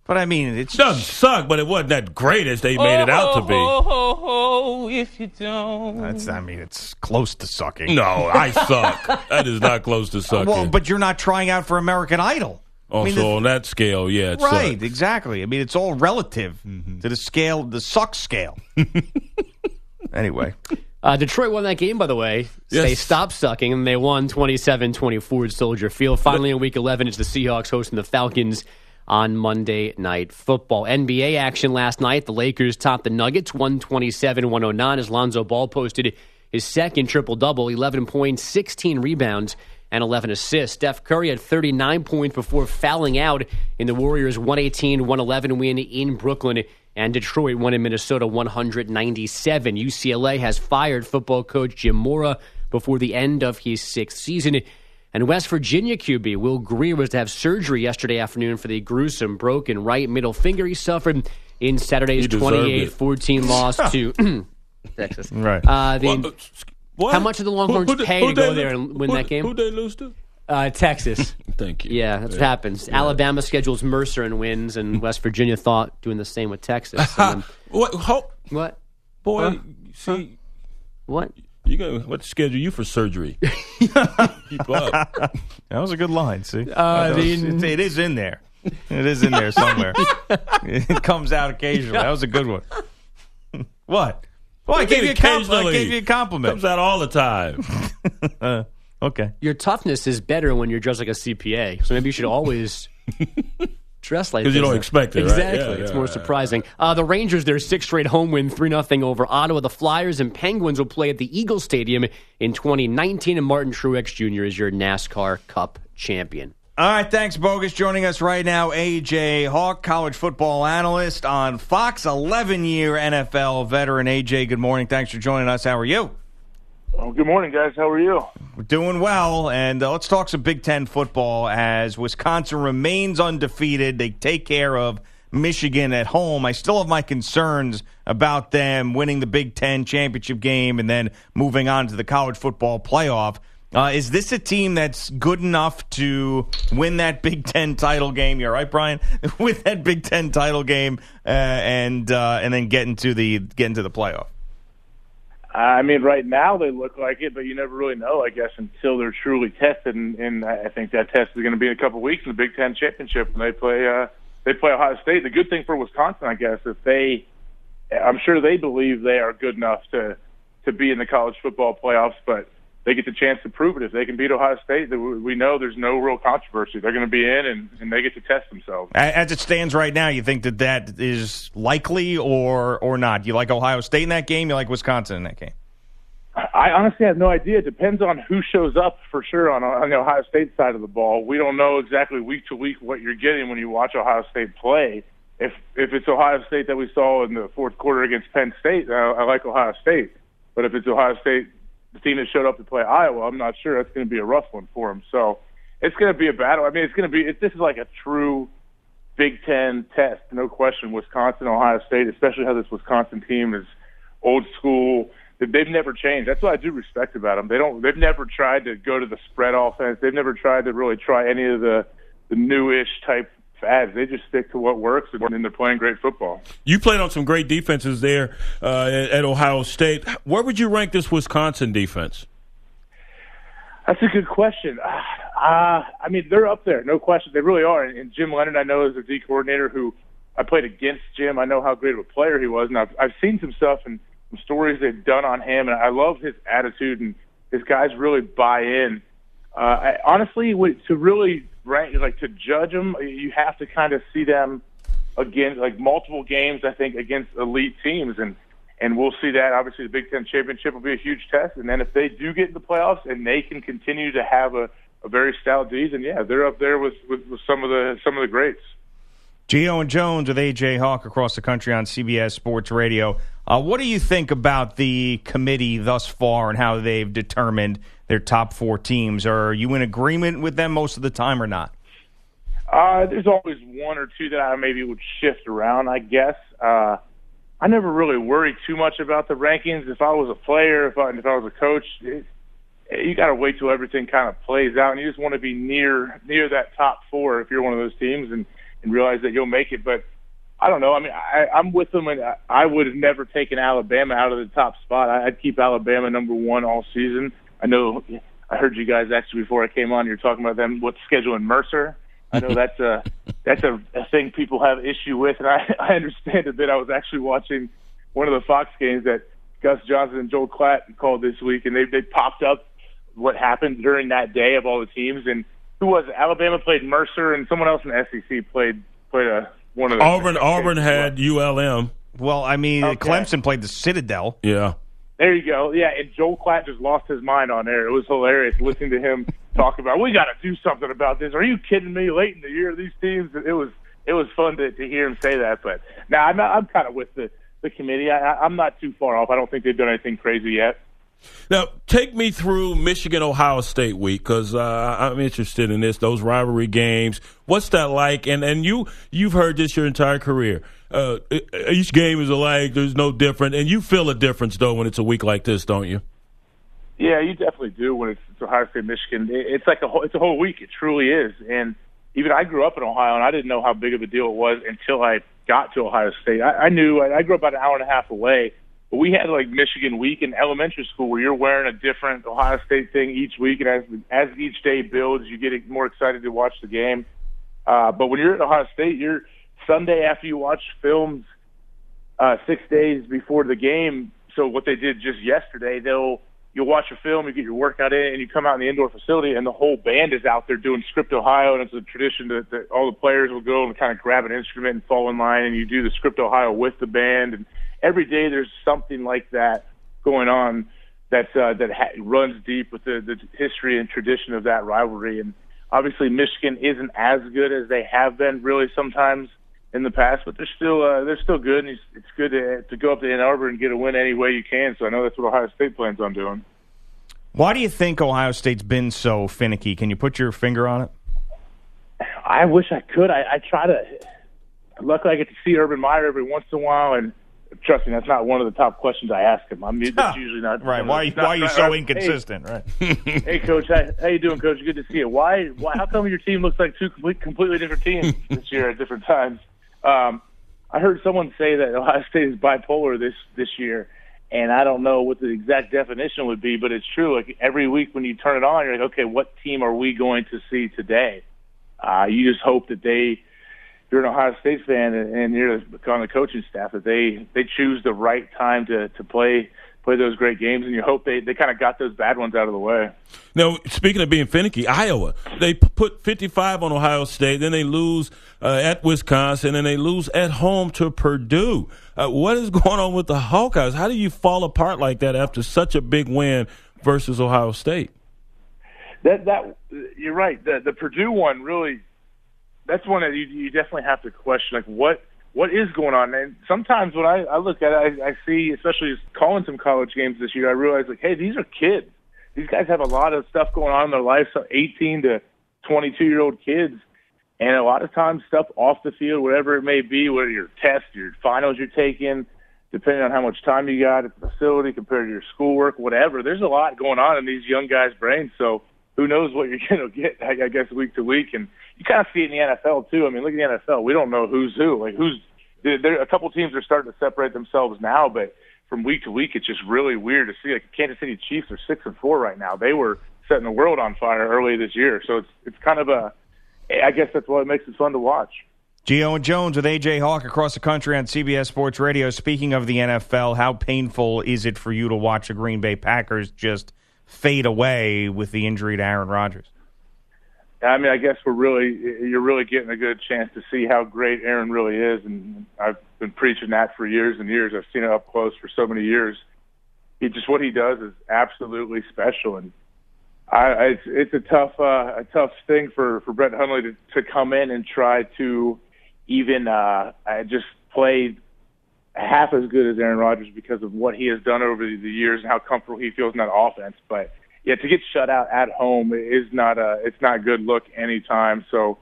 [0.06, 3.02] But I mean, it's It doesn't suck, but it wasn't that great as they made
[3.02, 3.54] it out to be.
[3.54, 6.00] Oh, if you don't.
[6.00, 7.94] That's, I mean, it's close to sucking.
[7.94, 9.28] No, I suck.
[9.28, 10.46] that is not close to sucking.
[10.46, 12.62] Well, but you're not trying out for American Idol.
[12.90, 14.82] I also mean, the- on that scale, yeah, it right, sucked.
[14.82, 15.42] exactly.
[15.42, 17.00] I mean, it's all relative Mm-hmm.
[17.00, 18.56] to the scale, the suck scale.
[20.12, 20.54] anyway,
[21.02, 22.48] Uh, Detroit won that game, by the way.
[22.70, 22.98] They Yes.
[22.98, 26.18] stopped sucking, and they won 27-24 at Soldier Field.
[26.18, 28.64] Finally, in Week 11, it's the Seahawks hosting the Falcons
[29.06, 30.84] on Monday Night Football.
[30.86, 32.26] NBA action last night.
[32.26, 36.14] The Lakers topped the Nuggets 127-109 as Lonzo Ball posted
[36.50, 39.56] his second triple double, 11 points, 16 rebounds,
[39.90, 40.74] and 11 assists.
[40.74, 43.44] Steph Curry had 39 points before fouling out
[43.78, 46.64] in the Warriors' 118 111 win in Brooklyn.
[46.98, 49.76] And Detroit won in Minnesota 197.
[49.76, 52.38] UCLA has fired football coach Jim Mora
[52.70, 54.60] before the end of his sixth season.
[55.14, 59.36] And West Virginia QB Will Grier was to have surgery yesterday afternoon for the gruesome
[59.36, 61.30] broken right middle finger he suffered
[61.60, 64.12] in Saturday's 28 14 loss to
[64.96, 65.30] Texas.
[65.30, 65.64] Right.
[65.64, 66.34] Uh, the, What?
[66.96, 67.12] What?
[67.14, 69.10] How much did the Longhorns Who- who- pay who to go they there and win
[69.10, 69.44] who- that game?
[69.44, 70.14] Who they lose to?
[70.48, 71.34] Uh, Texas.
[71.58, 71.96] Thank you.
[71.98, 72.88] Yeah, that's what happens.
[72.88, 77.18] Alabama schedules Mercer and wins, and West Virginia thought doing the same with Texas.
[77.18, 77.94] And then, What?
[77.94, 78.78] Ho- what?
[79.22, 79.56] boy, Huh?
[79.94, 80.38] see,
[81.06, 81.32] What?
[81.64, 83.36] you gonna what schedule you for surgery?
[83.80, 83.94] Keep
[84.70, 85.12] up.
[85.68, 86.44] That was a good line.
[86.44, 88.40] See, Uh, That the- it- it is in there.
[88.64, 89.92] It is in there somewhere.
[90.64, 91.98] it comes out occasionally.
[91.98, 92.62] That was a good one.
[93.86, 94.24] what?
[94.66, 95.66] Well, I gave you a compliment.
[95.68, 96.52] I gave you a compliment.
[96.52, 98.66] Comes out all the time.
[99.00, 99.32] Okay.
[99.40, 101.84] Your toughness is better when you're dressed like a CPA.
[101.86, 102.88] So maybe you should always
[104.00, 104.68] dress like 'Cause you this.
[104.68, 105.30] don't expect it, right?
[105.30, 105.58] Exactly.
[105.76, 106.62] Yeah, it's yeah, more yeah, surprising.
[106.78, 109.60] Uh, the Rangers, their sixth straight home win, 3 0 over Ottawa.
[109.60, 112.04] The Flyers and Penguins will play at the Eagle Stadium
[112.40, 114.44] in 2019, and Martin Truex Jr.
[114.44, 116.54] is your NASCAR Cup champion.
[116.76, 117.72] All right, thanks, Bogus.
[117.72, 124.06] Joining us right now, AJ Hawk, college football analyst on Fox, 11 year NFL veteran.
[124.06, 124.86] AJ, good morning.
[124.86, 125.64] Thanks for joining us.
[125.64, 126.12] How are you?
[126.96, 127.74] Oh, good morning, guys.
[127.76, 128.24] How are you?
[128.56, 133.98] We're doing well, and uh, let's talk some Big Ten football as Wisconsin remains undefeated.
[133.98, 136.44] They take care of Michigan at home.
[136.44, 141.10] I still have my concerns about them winning the Big Ten championship game and then
[141.34, 143.36] moving on to the college football playoff.
[143.74, 148.40] Uh, is this a team that's good enough to win that Big Ten title game?
[148.40, 148.98] You're right, Brian.
[149.38, 153.66] With that Big Ten title game uh, and uh, and then get into the get
[153.66, 154.28] into the playoff.
[155.58, 158.50] I mean, right now they look like it, but you never really know, I guess,
[158.56, 159.94] until they're truly tested.
[159.94, 162.22] And, and I think that test is going to be in a couple of weeks
[162.24, 163.88] in the Big Ten championship when they play.
[163.88, 164.06] Uh,
[164.44, 165.24] they play Ohio State.
[165.24, 167.26] The good thing for Wisconsin, I guess, if they,
[167.92, 170.16] I'm sure they believe they are good enough to
[170.64, 172.48] to be in the college football playoffs, but
[172.88, 173.82] they get the chance to prove it.
[173.82, 176.80] If they can beat Ohio State, we know there's no real controversy.
[176.80, 178.90] They're going to be in, and, and they get to test themselves.
[178.94, 183.26] As it stands right now, you think that that is likely or or not?
[183.26, 184.48] You like Ohio State in that game?
[184.48, 185.52] You like Wisconsin in that game?
[186.34, 187.58] I honestly have no idea.
[187.58, 190.80] It depends on who shows up for sure on, on the Ohio State side of
[190.80, 191.26] the ball.
[191.26, 194.56] We don't know exactly week to week what you're getting when you watch Ohio State
[194.56, 195.04] play.
[195.38, 198.88] If if it's Ohio State that we saw in the fourth quarter against Penn State,
[198.88, 200.12] uh, I like Ohio State.
[200.54, 201.48] But if it's Ohio State,
[201.92, 204.18] the team that showed up to play Iowa, I'm not sure that's going to be
[204.18, 205.02] a rough one for them.
[205.10, 205.38] So
[205.80, 206.64] it's going to be a battle.
[206.64, 207.22] I mean, it's going to be.
[207.22, 208.48] It, this is like a true
[209.16, 210.92] Big Ten test, no question.
[210.92, 213.64] Wisconsin, Ohio State, especially how this Wisconsin team is
[214.22, 215.10] old school.
[215.38, 216.28] They- They've never changed.
[216.28, 217.48] That's what I do respect about them.
[217.48, 217.80] They don't.
[217.82, 219.98] They've never tried to go to the spread offense.
[220.02, 221.86] They've never tried to really try any of the
[222.28, 223.94] the newish type fads.
[223.94, 226.42] They just stick to what works, and they're playing great football.
[226.64, 230.06] You played on some great defenses there uh, at, Ohio State.
[230.24, 232.26] Where would you rank this Wisconsin defense?
[233.86, 234.78] That's a good question.
[234.80, 237.32] Uh, I mean, they're up there, no question.
[237.32, 237.84] They really are.
[237.84, 239.94] And Jim Leonhard, I know, is a D coordinator who
[240.36, 241.38] I played against Jim.
[241.38, 243.80] I know how great of a player he was, and I've, I've seen some stuff
[243.84, 243.98] and
[244.30, 247.14] some stories they've done on him, and I love his attitude and
[247.50, 249.02] his guys really buy in.
[249.56, 250.52] Uh, I, honestly,
[250.86, 254.62] to really rank, like to judge them, you have to kind of see them
[255.16, 256.62] against like multiple games.
[256.64, 258.36] I think against elite teams, and
[258.80, 259.52] and we'll see that.
[259.52, 262.32] Obviously, the Big Ten championship will be a huge test, and then if they do
[262.32, 264.70] get in the playoffs and they can continue to have a,
[265.04, 268.16] a very stout then yeah, they're up there with, with, with some of the some
[268.16, 268.60] of the greats.
[269.48, 273.16] Gio and Jones with AJ Hawk across the country on CBS Sports Radio.
[273.46, 277.78] Uh, what do you think about the committee thus far and how they've determined
[278.08, 279.24] their top four teams?
[279.24, 281.74] Are you in agreement with them most of the time or not?
[282.70, 286.34] Uh, there's always one or two that I maybe would shift around, I guess.
[286.60, 286.96] Uh,
[287.60, 289.88] I never really worry too much about the rankings.
[289.88, 292.26] If I was a player, if I, if I was a coach, it,
[292.90, 295.38] you got to wait till everything kind of plays out, and you just want to
[295.38, 298.46] be near near that top four if you're one of those teams, and
[298.82, 299.84] and realize that you'll make it.
[299.84, 300.04] But
[300.60, 300.94] I don't know.
[300.94, 304.32] I mean, I, I'm with them, and I, I would have never taken Alabama out
[304.32, 305.08] of the top spot.
[305.08, 307.32] I'd keep Alabama number one all season.
[307.60, 308.02] I know.
[308.50, 310.06] I heard you guys actually before I came on.
[310.06, 311.96] You're talking about them what scheduling Mercer.
[312.32, 313.02] I know that's a
[313.44, 316.70] that's a, a thing people have issue with, and I, I understand a bit.
[316.70, 317.68] I was actually watching
[318.12, 319.22] one of the Fox games that
[319.62, 322.66] Gus Johnson and Joel Klatt called this week, and they they popped up
[323.14, 325.26] what happened during that day of all the teams.
[325.26, 325.44] And
[325.80, 326.14] who was it?
[326.16, 330.04] Alabama played Mercer, and someone else in the SEC played played a one of the
[330.04, 331.90] Auburn Auburn had ULM.
[332.18, 333.08] Well, I mean, Okay.
[333.08, 334.38] Clemson played the Citadel.
[334.42, 334.74] Yeah.
[335.18, 335.72] There you go.
[335.72, 337.88] Yeah, and Joel Klatt just lost his mind on there.
[337.88, 339.26] It was hilarious listening to him
[339.56, 339.98] talk about.
[339.98, 341.34] We got to do something about this.
[341.34, 342.10] Are you kidding me?
[342.10, 343.30] Late in the year, these teams.
[343.34, 343.70] It was
[344.06, 345.60] it was fun to, to hear him say that.
[345.62, 347.30] But now I'm I'm kind of with the
[347.62, 348.10] the committee.
[348.10, 349.28] I, I'm not too far off.
[349.30, 350.78] I don't think they've done anything crazy yet.
[351.50, 355.98] Now, take me through Michigan Ohio State week because uh, I'm interested in this.
[355.98, 357.20] Those rivalry games.
[357.46, 358.26] What's that like?
[358.26, 360.62] And and you you've heard this your entire career.
[360.90, 361.18] Uh,
[361.70, 362.74] each game is alike.
[362.74, 365.64] There's no different, and you feel a difference though when it's a week like this,
[365.64, 366.00] don't you?
[366.98, 369.28] Yeah, you definitely do when it's, it's Ohio State, Michigan.
[369.30, 370.60] It's like a whole, it's a whole week.
[370.60, 371.32] It truly is.
[371.48, 371.76] And
[372.14, 374.26] even I grew up in Ohio, and I didn't know how big of a deal
[374.26, 376.40] it was until I got to Ohio State.
[376.40, 378.52] I, I knew I, I grew up about an hour and a half away,
[378.90, 382.58] but we had like Michigan week in elementary school where you're wearing a different Ohio
[382.66, 386.30] State thing each week, and as as each day builds, you get more excited to
[386.30, 387.06] watch the game.
[387.66, 389.22] Uh, but when you're at Ohio State, you're
[389.68, 391.24] Sunday after you watch films
[392.18, 394.10] uh, six days before the game.
[394.34, 396.20] So what they did just yesterday, they'll
[396.54, 398.68] you'll watch a film, you get your workout in, and you come out in the
[398.68, 401.82] indoor facility, and the whole band is out there doing Script Ohio, and it's a
[401.82, 404.84] tradition that, that all the players will go and kind of grab an instrument and
[404.86, 407.46] fall in line, and you do the Script Ohio with the band, and
[407.80, 409.66] every day there's something like that
[410.02, 410.66] going on
[411.10, 415.20] that's uh, that ha- runs deep with the, the history and tradition of that rivalry,
[415.20, 415.34] and
[415.70, 419.28] obviously Michigan isn't as good as they have been really sometimes
[419.74, 422.62] in the past, but they're still uh, they're still good, and it's, it's good to
[422.62, 424.76] to go up to Ann Arbor and get a win any way you can.
[424.78, 426.44] So I know that's what Ohio State plans on doing.
[427.32, 429.76] Why do you think Ohio State's been so finicky?
[429.76, 430.90] Can you put your finger on it?
[432.24, 433.10] I wish I could.
[433.10, 433.84] I, I try to.
[434.80, 437.12] Luckily, I get to see Urban Meyer every once in a while, and
[437.64, 439.64] trust me, that's not one of the top questions I ask him.
[439.64, 440.84] I mean, that's usually not right.
[440.84, 441.08] Why?
[441.08, 442.44] Not, why are you so hey, inconsistent?
[442.44, 442.64] right.
[442.78, 444.58] hey, coach, how, how you doing, coach?
[444.64, 445.08] Good to see you.
[445.08, 445.46] Why?
[445.46, 445.76] Why?
[445.76, 449.04] How come your team looks like two complete, completely different teams this year at different
[449.04, 449.40] times?
[449.84, 450.22] Um,
[450.70, 453.88] I heard someone say that Ohio State is bipolar this this year,
[454.30, 457.16] and I don't know what the exact definition would be, but it's true.
[457.16, 459.94] Like every week when you turn it on, you're like, okay, what team are we
[459.94, 461.22] going to see today?
[461.80, 463.20] Uh, you just hope that they,
[463.90, 467.82] you're an Ohio State fan and you're on the coaching staff, that they they choose
[467.82, 469.50] the right time to to play
[469.88, 472.34] play those great games, and you hope they, they kind of got those bad ones
[472.34, 472.90] out of the way.
[473.34, 478.10] Now, speaking of being finicky, Iowa, they put 55 on Ohio State, then they lose
[478.42, 481.70] uh, at Wisconsin, and they lose at home to Purdue.
[481.96, 483.72] Uh, what is going on with the Hawkeyes?
[483.72, 486.46] How do you fall apart like that after such a big win
[486.82, 487.90] versus Ohio State?
[489.04, 489.56] That that
[489.96, 490.44] you're right.
[490.44, 491.80] The the Purdue one really,
[492.66, 494.56] that's one that you, you definitely have to question.
[494.58, 496.14] Like what what is going on?
[496.14, 499.94] And sometimes when I, I look at it, I, I see, especially calling some college
[499.94, 501.86] games this year, I realize like, hey, these are kids.
[502.34, 504.28] These guys have a lot of stuff going on in their life.
[504.32, 505.20] So 18 to
[505.68, 506.74] 22 year old kids,
[507.40, 510.50] and a lot of times stuff off the field, whatever it may be, whether your
[510.60, 512.26] test, your finals you're taking,
[512.72, 516.22] depending on how much time you got at the facility compared to your schoolwork, whatever.
[516.22, 518.32] There's a lot going on in these young guys' brains.
[518.38, 518.62] So
[518.98, 521.28] who knows what you're going to get, I guess, week to week.
[521.32, 523.06] And you kind of see it in the NFL too.
[523.06, 523.84] I mean, look at the NFL.
[523.84, 524.82] We don't know who's who.
[524.82, 525.22] Like who's
[525.62, 526.02] there.
[526.02, 528.34] A couple teams are starting to separate themselves now, but
[528.68, 530.52] from week to week, it's just really weird to see.
[530.52, 532.56] Like the Kansas City Chiefs are six and four right now.
[532.56, 535.88] They were setting the world on fire early this year, so it's it's kind of
[535.88, 536.12] a.
[536.84, 538.32] I guess that's what makes it fun to watch.
[538.84, 542.10] Gio and Jones with AJ Hawk across the country on CBS Sports Radio.
[542.10, 545.76] Speaking of the NFL, how painful is it for you to watch the Green Bay
[545.76, 546.72] Packers just
[547.08, 549.46] fade away with the injury to Aaron Rodgers?
[550.62, 551.76] I mean, I guess we're really
[552.08, 555.76] you're really getting a good chance to see how great Aaron really is, and I've
[555.98, 557.52] been preaching that for years and years.
[557.56, 559.16] I've seen it up close for so many years.
[560.00, 562.52] He just what he does is absolutely special, and
[563.28, 567.02] I, it's it's a tough uh, a tough thing for for Brett Hundley to to
[567.02, 568.58] come in and try to
[569.06, 569.92] even uh,
[570.24, 571.16] just play
[571.98, 575.20] half as good as Aaron Rodgers because of what he has done over the years
[575.22, 577.12] and how comfortable he feels in that offense, but
[577.44, 580.64] yeah, to get shut out at home is not a it's not a good look
[580.76, 581.44] anytime.
[581.50, 581.78] So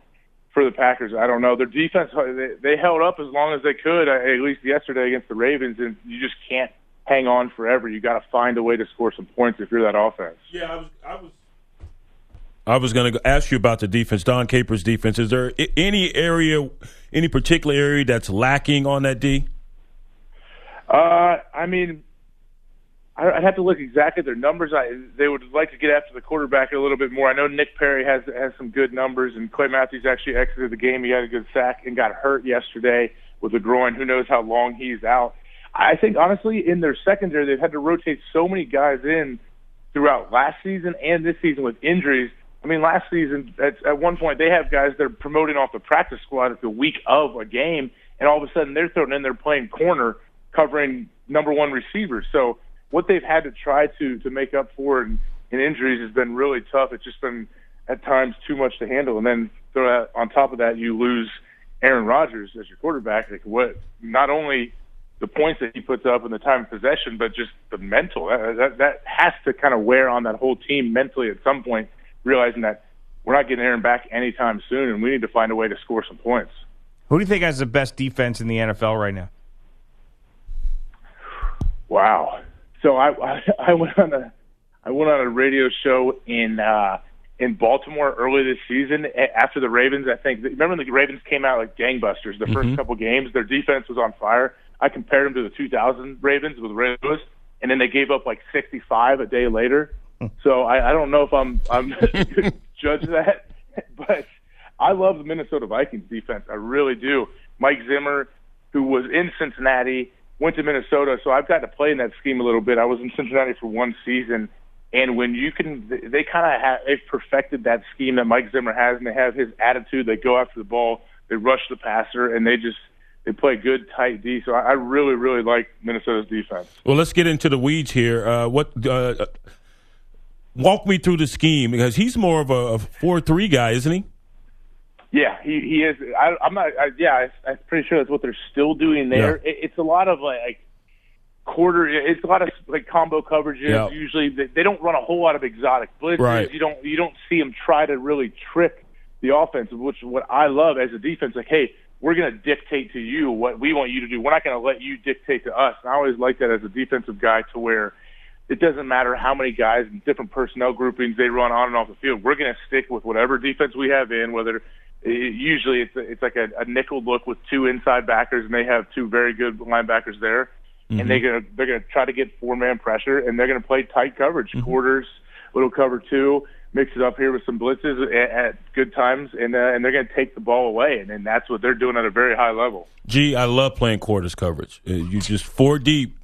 [0.55, 1.57] for the Packers, I don't know.
[1.57, 5.09] Their defense they, they held up as long as they could, uh, at least yesterday
[5.09, 6.71] against the Ravens, and you just can't
[7.05, 7.89] hang on forever.
[7.89, 10.39] You got to find a way to score some points if you're that offense.
[10.51, 11.31] Yeah, I was I was
[12.69, 15.19] I was going to ask you about the defense, Dom Capers' defense.
[15.19, 16.69] Is there any area,
[17.13, 19.47] any particular area that's lacking on that D?
[20.89, 22.03] Uh, I mean,
[23.17, 24.73] I'd have to look exactly at their numbers.
[24.75, 27.31] I they would like to get after the quarterback a little bit more.
[27.31, 30.77] I know Nick Perry has has some good numbers, and Clay Matthews actually exited the
[30.77, 31.03] game.
[31.03, 33.95] He had a good sack and got hurt yesterday with a groin.
[33.95, 35.35] Who knows how long he's out?
[35.75, 39.39] I think honestly, in their secondary, they've had to rotate so many guys in
[39.95, 42.31] throughout last season and this season with injuries.
[42.63, 45.79] I mean, last season at, at one point they have guys they're promoting off the
[45.79, 49.15] practice squad at the week of a game, and all of a sudden they're thrown
[49.15, 50.17] in there playing corner,
[50.57, 52.25] covering number one receivers.
[52.33, 52.59] So
[52.91, 56.35] what they've had to try to to make up for in, in injuries has been
[56.35, 56.93] really tough.
[56.93, 57.47] It's just been
[57.89, 60.99] at times too much to handle, and then throw that, on top of that, you
[60.99, 61.31] lose
[61.83, 63.31] Aaron Rodgers as your quarterback.
[63.31, 63.77] Like what?
[64.01, 64.73] Not only
[65.19, 68.27] the points that he puts up and the time of possession, but just the mental.
[68.27, 71.63] That, that, that has to kind of wear on that whole team mentally at some
[71.63, 71.89] point,
[72.25, 72.85] realizing that
[73.25, 75.77] we're not getting Aaron back anytime soon, and we need to find a way to
[75.83, 76.53] score some points.
[77.09, 79.31] Who do you think has the best defense in the NFL right now?
[81.89, 82.41] Wow.
[82.83, 84.33] So I I, I went on a
[84.85, 86.99] I went on a radio show in uh
[87.39, 90.07] in Baltimore early this season after the Ravens.
[90.09, 92.39] I think remember when the Ravens came out like gangbusters.
[92.39, 92.77] The 1st Mhm.
[92.77, 94.55] couple games, their defense was on fire.
[94.81, 97.21] I compared them to the 2000 Ravens with Ray Lewis,
[97.63, 99.93] and then they gave up like 65 a day later.
[100.43, 101.91] So I, I don't know if I'm I'm
[102.81, 103.47] judge that,
[103.97, 104.27] but
[104.81, 106.45] I love the Minnesota Vikings defense.
[106.51, 107.27] I really do.
[107.59, 108.29] Mike Zimmer,
[108.73, 112.41] who was in Cincinnati, went to Minnesota, so I've got to play in that scheme
[112.41, 112.79] a little bit.
[112.79, 114.49] I was in Cincinnati for one season,
[114.93, 118.73] and when you can, they kind of have they've perfected that scheme that Mike Zimmer
[118.73, 120.07] has, and they have his attitude.
[120.07, 122.79] They go after the ball, they rush the passer, and they just
[123.25, 124.43] they play good tight D.
[124.45, 126.69] So I, really really like Minnesota's defense.
[126.85, 128.27] Well, let's get into the weeds here.
[128.27, 128.87] Uh, what?
[128.87, 129.27] Uh,
[130.55, 134.05] walk me through the scheme because he's more of a, a four-three guy, isn't he?
[135.13, 135.97] Yeah, he he is.
[136.19, 136.67] I, I'm not.
[136.79, 139.37] I, yeah, I, I'm pretty sure that's what they're still doing there.
[139.37, 140.61] It, it's a lot of like,
[141.45, 141.89] quarter.
[141.89, 143.71] It's a lot of like combo coverages.
[143.71, 143.89] Yeah.
[143.89, 146.19] Usually, they, they don't run a whole lot of exotic blitzes.
[146.19, 146.53] Right.
[146.53, 148.85] You don't you don't see them try to really trick
[149.21, 151.35] the offense, which is what I love as a defense.
[151.35, 154.21] Like, hey, we're going to dictate to you what we want you to do.
[154.21, 155.77] We're not going to let you dictate to us.
[155.83, 157.95] And I always like that as a defensive guy to where
[158.49, 161.89] it doesn't matter how many guys and different personnel groupings they run on and off
[161.89, 162.23] the field.
[162.23, 164.33] We're going to stick with whatever defense we have in.
[164.33, 164.63] Whether
[165.11, 168.65] usually it's a, it's like a, a nickel look with two inside backers, and they
[168.65, 170.51] have two very good linebackers there,
[170.89, 173.47] and they're going to they're going to try to get four man pressure, and they're
[173.49, 175.07] going to play tight coverage, quarters,
[175.55, 179.55] little cover two, mix it up here with some blitzes at, at good times, and
[179.55, 181.97] uh, and they're going to take the ball away, and, and that's what they're doing
[181.97, 182.87] at a very high level.
[183.07, 184.81] Gee, I love playing quarters coverage.
[184.89, 186.17] Uh, You just four deep.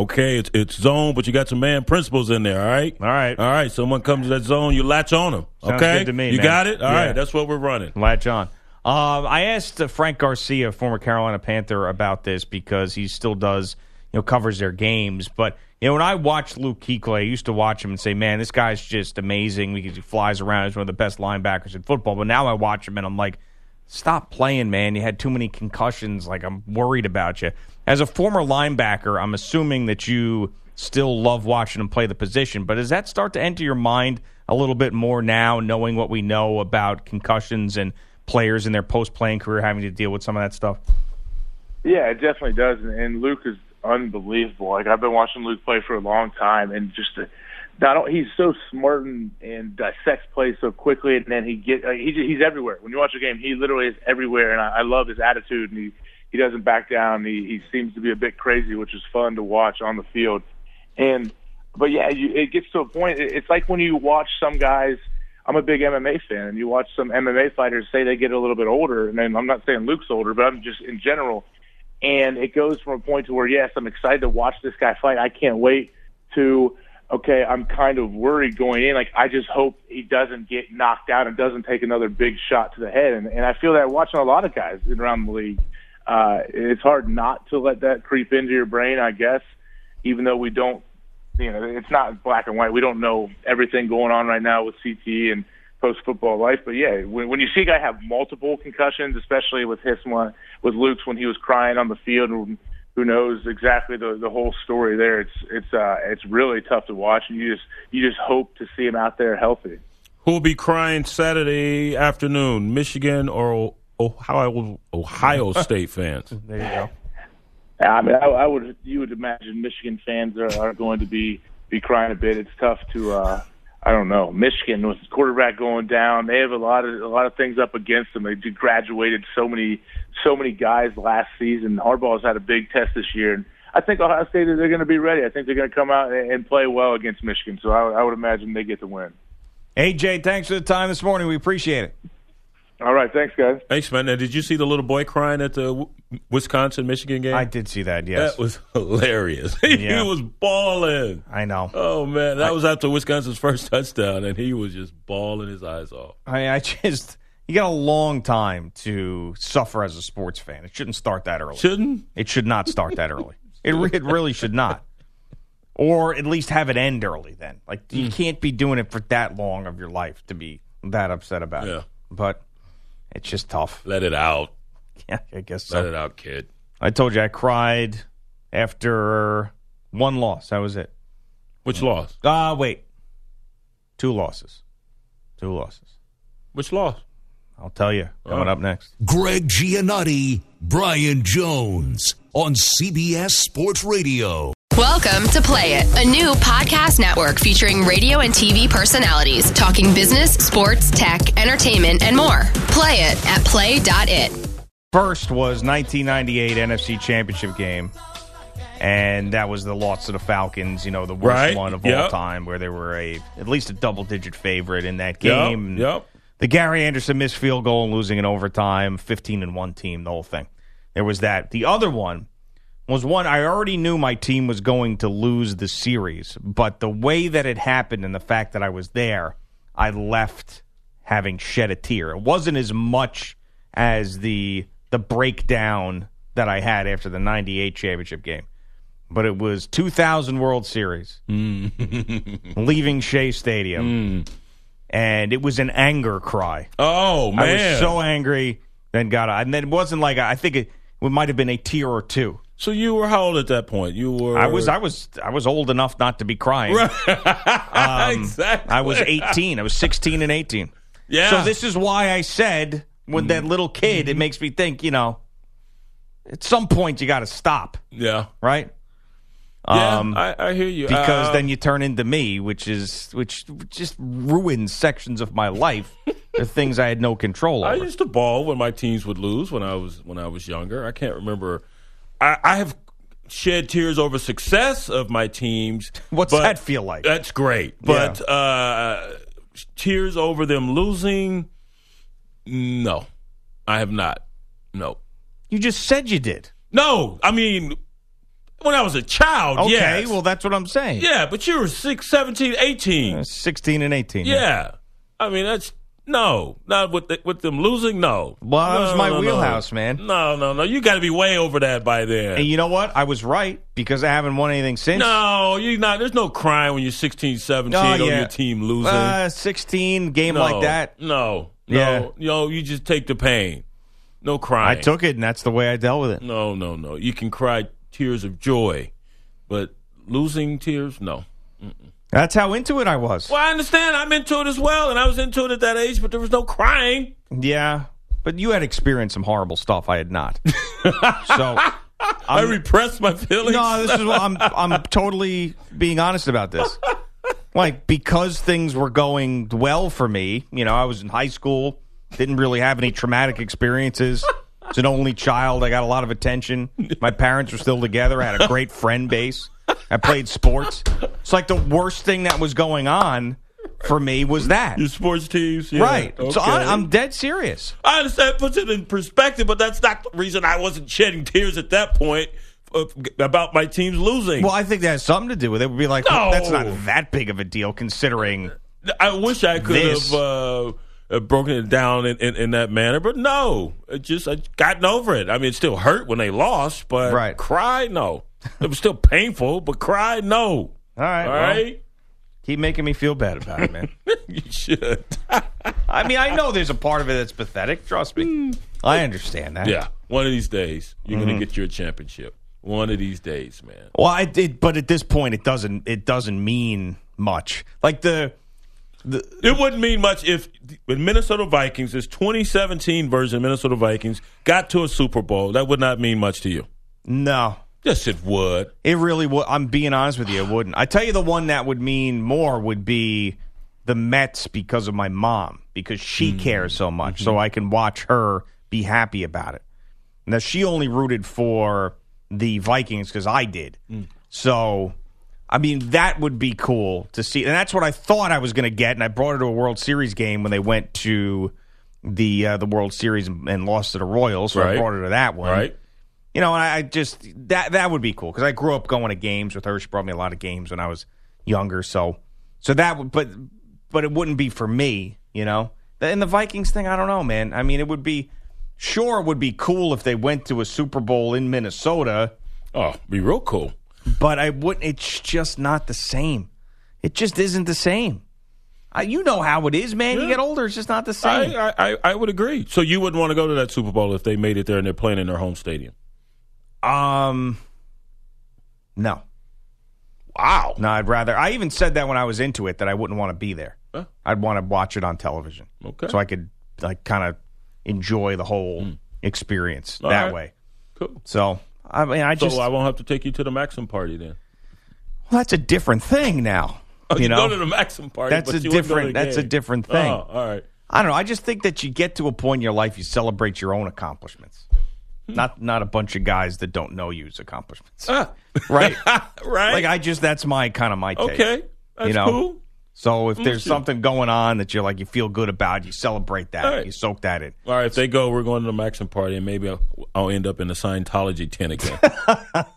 [0.00, 2.58] Okay, it's it's zone, but you got some man principles in there.
[2.60, 3.70] All right, all right, all right.
[3.70, 5.46] Someone comes to that zone, you latch on them.
[5.62, 6.44] Sounds Okay, to me, you man.
[6.46, 6.80] got it.
[6.80, 7.12] All right, Yeah.
[7.12, 7.92] that's what we're running.
[7.94, 8.48] Latch on.
[8.82, 13.76] Um, I asked uh, Frank Garcia, former Carolina Panther, about this because he still does,
[14.12, 15.28] you know, covers their games.
[15.28, 18.14] But you know, when I watched Luke Kuechly, I used to watch him and say,
[18.14, 20.64] "Man, this guy's just amazing because he flies around.
[20.68, 23.18] He's one of the best linebackers in football." But now I watch him and I'm
[23.18, 23.38] like,
[23.86, 24.94] "Stop playing, man!
[24.94, 26.26] You had too many concussions.
[26.26, 27.50] Like I'm worried about you."
[27.90, 32.62] As a former linebacker, I'm assuming that you still love watching him play the position.
[32.62, 36.08] But does that start to enter your mind a little bit more now, knowing what
[36.08, 37.92] we know about concussions and
[38.26, 40.78] players in their post-playing career having to deal with some of that stuff?
[41.82, 42.78] Yeah, it definitely does.
[42.80, 44.70] And, Luke is unbelievable.
[44.70, 47.28] Like I've been watching Luke play for a long time, and just the,
[47.80, 51.82] not o- he's so smart and, and dissects plays so quickly, and then he get
[51.84, 52.78] he he's everywhere.
[52.82, 55.72] When you watch a game, he literally is everywhere, and I, I love his attitude,
[55.72, 55.92] and he
[56.30, 57.24] he doesn't back down.
[57.24, 60.04] He he seems to be a bit crazy, which is fun to watch on the
[60.12, 60.42] field.
[60.96, 61.32] And
[61.76, 63.18] but yeah, you, it gets to a point.
[63.20, 64.96] It's like when you watch some guys.
[65.46, 68.38] I'm a big MMA fan, and you watch some MMA fighters say they get a
[68.38, 71.44] little bit older, and I'm not saying Luke's older, but I'm just in general
[72.02, 74.96] and it goes from a point to where yes, I'm excited to watch this guy
[75.00, 75.18] fight.
[75.18, 75.92] I can't wait
[76.34, 76.76] to
[77.10, 78.94] okay, I'm kind of worried going in.
[78.94, 82.74] Like I just hope he doesn't get knocked out and doesn't take another big shot
[82.76, 83.12] to the head.
[83.14, 85.60] And, and I feel that watching a lot of guys around the league,
[86.06, 88.98] uh, it's hard not to let that creep into your brain.
[88.98, 89.42] I guess,
[90.04, 90.82] even though we don't,
[91.38, 92.72] you know, it's not black and white.
[92.72, 95.44] We don't know everything going on right now with CTE and
[95.80, 96.60] post football life.
[96.64, 100.34] But yeah, when, when you see a guy have multiple concussions, especially with his one,
[100.62, 102.30] with Luke's when he was crying on the field,
[102.96, 105.20] who knows exactly the the whole story there.
[105.20, 108.66] It's it's uh it's really tough to watch, and you just you just hope to
[108.76, 109.78] see him out there healthy.
[110.24, 112.74] Who will be crying Saturday afternoon?
[112.74, 116.32] Michigan or Ohio Ohio State fans?
[116.46, 116.90] There you go.
[117.86, 121.40] I mean, I, I would you would imagine Michigan fans are, are going to be
[121.68, 122.36] be crying a bit.
[122.36, 123.42] It's tough to uh
[123.82, 124.30] I don't know.
[124.30, 127.58] Michigan with the quarterback going down, they have a lot of a lot of things
[127.58, 128.24] up against them.
[128.24, 129.80] They graduated so many
[130.22, 131.76] so many guys last season.
[131.76, 134.86] Harbaugh's had a big test this year, and I think Ohio State they're going to
[134.86, 135.24] be ready.
[135.24, 137.58] I think they're going to come out and, and play well against Michigan.
[137.62, 139.14] So I, I would imagine they get the win.
[139.76, 141.26] AJ, thanks for the time this morning.
[141.28, 141.96] We appreciate it.
[142.80, 143.60] All right, thanks, guys.
[143.68, 144.06] Thanks, man.
[144.06, 145.86] Now, did you see the little boy crying at the
[146.30, 147.34] Wisconsin Michigan game?
[147.34, 148.06] I did see that.
[148.08, 149.54] Yes, That was hilarious.
[149.60, 151.22] he was bawling.
[151.30, 151.70] I know.
[151.74, 155.92] Oh man, that was after Wisconsin's first touchdown, and he was just bawling his eyes
[155.92, 156.14] off.
[156.26, 160.64] I, I just you got a long time to suffer as a sports fan.
[160.64, 161.56] It shouldn't start that early.
[161.58, 162.06] Shouldn't?
[162.14, 163.34] It should not start that early.
[163.62, 164.82] It it really should not.
[165.74, 167.34] or at least have it end early.
[167.34, 168.10] Then, like you hmm.
[168.10, 171.66] can't be doing it for that long of your life to be that upset about
[171.66, 171.78] Yeah.
[171.80, 171.84] it.
[172.10, 172.42] But
[173.14, 173.82] it's just tough.
[173.84, 174.52] Let it out.
[175.08, 175.76] Yeah, I guess so.
[175.78, 176.48] Let it out, kid.
[176.80, 177.96] I told you I cried
[178.52, 179.50] after
[179.90, 180.50] one loss.
[180.50, 180.92] That was it.
[181.64, 182.16] Which loss?
[182.22, 182.84] Ah, wait.
[183.98, 184.62] Two losses.
[185.38, 185.96] Two losses.
[186.52, 186.96] Which loss?
[187.58, 188.52] I'll tell you coming Oh.
[188.52, 188.94] up next.
[189.04, 194.52] Greg Giannotti, Brian Jones on CBS Sports Radio.
[194.80, 200.32] Welcome to Play It, a new podcast network featuring radio and TV personalities talking business,
[200.32, 202.44] sports, tech, entertainment, and more.
[202.68, 204.30] Play it at play.it.
[204.94, 207.90] First was 1998 NFC Championship game,
[208.80, 210.86] and that was the loss to the Falcons.
[210.86, 211.54] You know, the worst Right.
[211.54, 214.96] one of all time, where they were a at least a double digit favorite in
[214.96, 215.76] that Yep, game.
[215.76, 216.06] yep.
[216.38, 220.10] The Gary Anderson missed field goal and losing in overtime, 15 and one team, the
[220.10, 220.46] whole thing.
[220.94, 221.50] There was that.
[221.50, 222.28] The other one
[222.90, 226.90] was one I already knew my team was going to lose the series, but the
[226.90, 229.36] way that it happened and the fact that I was there,
[229.74, 230.62] I left
[231.02, 232.10] having shed a tear.
[232.10, 233.36] It wasn't as much
[233.74, 238.46] as the the breakdown that I had after the 98 championship game.
[239.10, 241.20] But it was 2000 World Series.
[241.28, 242.56] Mm.
[242.56, 244.24] leaving Shea Stadium.
[244.24, 244.30] Mm.
[244.88, 246.68] And it was an anger cry.
[246.78, 248.60] Oh man, I was so angry.
[248.92, 250.70] Then got and then it wasn't like I think it,
[251.00, 252.40] it might have been a tear or two.
[252.60, 253.94] So you were how old at that point?
[253.94, 254.38] You were.
[254.38, 256.76] I was I was I was old enough not to be crying.
[257.72, 258.70] Um, exactly.
[258.70, 259.58] I was 18.
[259.58, 260.70] I was 16 and 18.
[261.08, 261.30] Yeah.
[261.30, 264.90] So this is why I said when that little kid, it makes me think, you
[264.90, 265.18] know,
[266.30, 268.26] at some point you got to stop, Yeah.
[268.42, 268.68] right?
[269.66, 270.86] Yeah, I, I hear you.
[270.88, 275.48] because Uh, then you turn into me, which is which just ruins sections of my
[275.48, 275.94] life,
[276.34, 277.72] the things I had no control over.
[277.72, 280.46] I used to bawl when my teams would lose when I was when I was
[280.46, 280.84] younger.
[280.84, 281.62] I can't remember.
[282.20, 282.76] I, I have
[283.28, 285.92] shed tears over success of my teams.
[286.10, 287.04] What's that feel like?
[287.04, 289.12] That's great, but uh,
[289.76, 291.48] tears over them losing,
[292.46, 293.06] no,
[293.66, 294.24] I have not.
[294.74, 294.98] No,
[295.48, 296.50] You just said you did.
[296.72, 297.18] no.
[297.22, 297.74] I mean,
[298.62, 300.08] when I was a child, Okay, yes.
[300.08, 301.00] well that's what I'm saying.
[301.02, 303.16] yeah, but you were six, 17, 18.
[303.18, 304.26] Uh, 16 and 18.
[304.26, 304.72] Yeah.
[305.18, 305.72] I mean, that's
[306.10, 308.00] no, not with the, with them losing.
[308.00, 309.20] No, Well, that was my no, no.
[309.20, 310.06] wheelhouse, man.
[310.06, 310.62] No, no, no.
[310.62, 312.38] You got to be way over that by then.
[312.38, 312.94] And you know what?
[312.96, 315.00] I was right because I haven't won anything since.
[315.00, 315.98] no, you not.
[315.98, 318.18] There's no crying when you're 16, 17 Oh, on yeah.
[318.20, 318.92] your team losing.
[318.92, 321.00] Uh, 16 game no, like that.
[321.00, 321.98] No, Yeah.
[322.00, 322.48] no, no.
[322.48, 323.64] You just take the pain.
[324.22, 324.76] No crying.
[324.76, 326.22] I took it, and that's the way I dealt with it.
[326.22, 326.96] No, no, no.
[326.96, 328.92] You can cry tears of joy,
[329.48, 329.74] but
[330.06, 331.24] losing tears, no.
[332.12, 333.30] That's how into it I was.
[333.30, 333.96] Well, I understand.
[333.96, 336.20] I'm into it as well, and I was into it at that age, but there
[336.20, 337.14] was no crying.
[337.30, 337.84] Yeah,
[338.24, 339.88] but you had experienced some horrible stuff.
[339.88, 340.40] I had not.
[341.26, 341.56] so
[342.28, 343.52] I repressed my feelings.
[343.52, 344.36] no, this is what I'm.
[344.40, 346.78] I'm totally being honest about this.
[347.54, 350.44] Like because things were going well for me.
[350.52, 351.80] You know, I was in high school.
[352.16, 354.24] Didn't really have any traumatic experiences.
[354.68, 356.70] As an only child, I got a lot of attention.
[357.00, 358.22] My parents were still together.
[358.22, 359.48] I had a great friend base.
[359.90, 360.82] I played sports.
[361.02, 363.36] It's like the worst thing that was going on
[363.84, 364.78] for me was that.
[364.78, 365.82] Your sports teams, yeah.
[365.82, 366.14] Right.
[366.32, 367.74] So I, I'm dead serious.
[367.84, 371.56] I understand, puts it in perspective, but that's not the reason I wasn't shedding tears
[371.58, 372.28] at that point
[373.18, 374.42] about my teams losing.
[374.42, 375.64] Well, I think that has something to do with it.
[375.66, 376.30] It would be like, No.
[376.30, 378.50] that's not that big of a deal considering.
[378.98, 380.10] I wish I could This.
[380.10, 380.72] have uh,
[381.10, 384.84] uh, broken it down in, in, in that manner, but no, it just I gotten
[384.84, 385.28] over it.
[385.28, 387.36] I mean, it still hurt when they lost, but Right.
[387.36, 388.22] cry, no.
[388.60, 390.46] It was still painful, but cry, no.
[390.48, 391.24] All right.
[391.26, 391.82] All well, right,
[392.44, 393.88] Keep making me feel bad about it, man.
[394.28, 395.04] you should.
[395.88, 397.86] I mean, I know there's a part of it that's pathetic.
[397.86, 398.52] Trust me.
[398.82, 399.66] I understand that.
[399.66, 401.28] yeah, one of these days you're Mm-hmm.
[401.28, 402.34] gonna get your championship.
[402.62, 403.76] One of these days, man.
[403.96, 405.82] Well, I did, but at this point, it doesn't.
[405.86, 407.64] It doesn't mean much.
[407.82, 408.32] Like the
[409.04, 410.48] It wouldn't mean much if
[410.86, 415.52] the Minnesota Vikings, this 2017 version of Minnesota Vikings, got to a Super Bowl.
[415.52, 416.66] That would not mean much to you.
[417.04, 417.56] no.
[417.82, 418.70] Yes, it would.
[418.84, 419.46] It really would.
[419.48, 420.44] I'm being honest with you.
[420.44, 420.76] It wouldn't.
[420.76, 423.38] I tell you, the one that would mean more would be
[423.86, 426.38] the Mets because of my mom because she hmm.
[426.38, 427.38] cares so much, so hmm.
[427.38, 429.62] I can watch her be happy about it.
[430.26, 431.96] Now she only rooted for
[432.30, 433.78] the Vikings because I did.
[433.88, 434.02] Hmm.
[434.28, 434.94] So,
[435.48, 438.52] I mean, that would be cool to see, and that's what I thought I was
[438.52, 438.92] going to get.
[438.92, 441.52] And I brought her to a World Series game when they went to
[442.04, 444.52] the uh, the World Series and, and lost to the Royals.
[444.52, 445.50] So I brought her to that one.
[445.50, 445.76] Right?
[446.34, 449.08] You know, I, I just that that would be cool because I grew up going
[449.08, 449.78] to games with her.
[449.80, 451.06] She brought me a lot of games when I was
[451.44, 451.82] younger.
[451.82, 452.18] So,
[452.60, 453.28] so that would, but
[453.90, 455.18] but it wouldn't be for me.
[455.32, 457.52] You know, and the Vikings thing, I don't know, man.
[457.52, 458.30] I mean, it would be
[458.76, 462.32] sure it would be cool if they went to a Super Bowl in Minnesota.
[462.74, 463.72] Oh, be real cool.
[464.18, 464.84] but I wouldn't.
[464.84, 466.50] It's just not the same.
[467.02, 468.22] It just isn't the same.
[468.96, 470.20] Uh, you know how it is, man.
[470.20, 471.52] You get older, it's just not the same.
[471.56, 472.66] I, I, I, I would agree.
[472.68, 474.78] So you wouldn't want to go to that Super Bowl if they made it there
[474.78, 475.94] and they're playing in their home stadium.
[476.82, 477.58] Um,
[478.96, 479.22] no.
[480.36, 480.74] Wow.
[480.78, 481.36] No, I'd rather.
[481.36, 483.52] I even said that when I was into it that I wouldn't want to be
[483.52, 483.76] there.
[483.94, 484.04] Huh?
[484.24, 485.66] I'd want to watch it on television.
[485.84, 486.08] Okay.
[486.08, 486.48] So I could
[486.80, 487.36] like kind of
[487.84, 488.86] enjoy the whole
[489.22, 490.06] experience Hmm.
[490.06, 490.32] All that right.
[490.34, 490.52] way.
[490.94, 491.20] Cool.
[491.24, 491.60] So
[491.90, 494.16] I mean, I just so I won't have to take you to the Maxim party
[494.16, 494.36] then.
[495.30, 496.80] well, that's a different thing now.
[497.10, 498.30] Oh, you, you know, go to the Maxim party.
[498.34, 500.10] That's but a you wouldn't go to different- that's a different thing.
[500.10, 500.64] Oh, all right.
[500.88, 501.16] I don't know.
[501.16, 503.74] I just think that you get to a point in your life you celebrate your
[503.74, 504.66] own accomplishments.
[505.34, 508.06] Not not a bunch of guys that don't know you's accomplishments.
[508.08, 508.30] Ah.
[508.68, 508.96] right,
[509.44, 509.72] right.
[509.72, 511.30] Like I just that's my kind of my take.
[511.30, 511.62] Okay.
[511.96, 512.24] That's you know?
[512.26, 512.56] cool.
[512.94, 516.52] So if there's something going on that you're like you feel good about, you celebrate
[516.52, 516.64] that.
[516.64, 516.84] Right.
[516.86, 517.54] You soak that in.
[517.66, 519.80] All right, if they go, we're going to the Maxim party, and maybe I'll,
[520.14, 521.98] I'll end up in the Scientology tent again.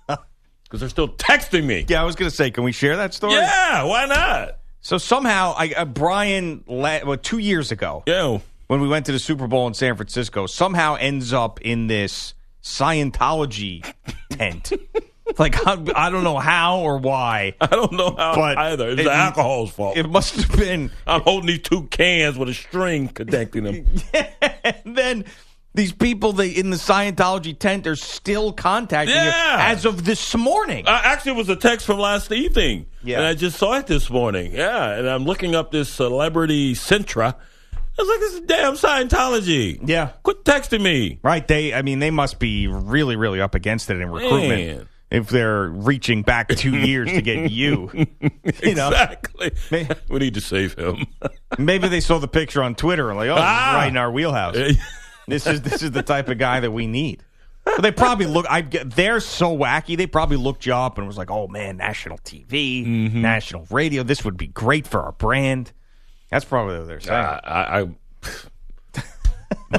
[0.64, 1.86] Because they're still texting me.
[1.88, 3.34] Yeah, I was going to say, can we share that story?
[3.36, 4.58] Yeah, why not?
[4.82, 8.40] So somehow, I uh, Brian, la- well, two years ago, Yeah.
[8.66, 12.34] when we went to the Super Bowl in San Francisco, somehow ends up in this
[12.64, 13.84] Scientology
[14.30, 14.72] tent.
[15.38, 17.56] like I, I don't know how or why.
[17.62, 18.90] I don't know how But either.
[18.90, 19.98] It's it- the alcohol's fault.
[19.98, 20.92] It must have been.
[21.08, 23.86] I'm holding these two cans with a string connecting them.
[24.66, 25.26] And then
[25.76, 29.56] these people they in the Scientology tent are still contacting Yeah.
[29.68, 30.88] you as of this morning.
[30.88, 32.86] Uh, actually, it was a text from last evening.
[33.04, 33.18] Yeah.
[33.18, 34.54] And I just saw it this morning.
[34.54, 34.92] Yeah.
[34.92, 37.36] And I'm looking up this celebrity Centre.
[37.98, 39.80] I was like, this is damn Scientology.
[39.88, 40.10] yeah.
[40.24, 41.20] Quit texting me.
[41.24, 41.48] Right.
[41.48, 44.50] They, I mean, they must be really, really up against it in recruitment.
[44.50, 44.90] Man.
[45.12, 47.92] If they're reaching back two years to get you,
[48.64, 49.52] you know, exactly.
[49.70, 51.06] May- We need to save him.
[51.60, 53.74] maybe they saw the picture on Twitter and like, oh, Ah.
[53.76, 54.56] right in our wheelhouse.
[55.28, 57.24] this is this is the type of guy that we need.
[57.64, 58.48] But they probably look.
[58.50, 59.96] I they're so wacky.
[59.96, 63.22] They probably looked you up and was like, "Oh man, national TV, Mm-hmm.
[63.22, 64.02] national radio.
[64.02, 65.72] This would be great for our brand."
[66.34, 67.16] That's probably what they're saying.
[67.16, 67.88] I, I, I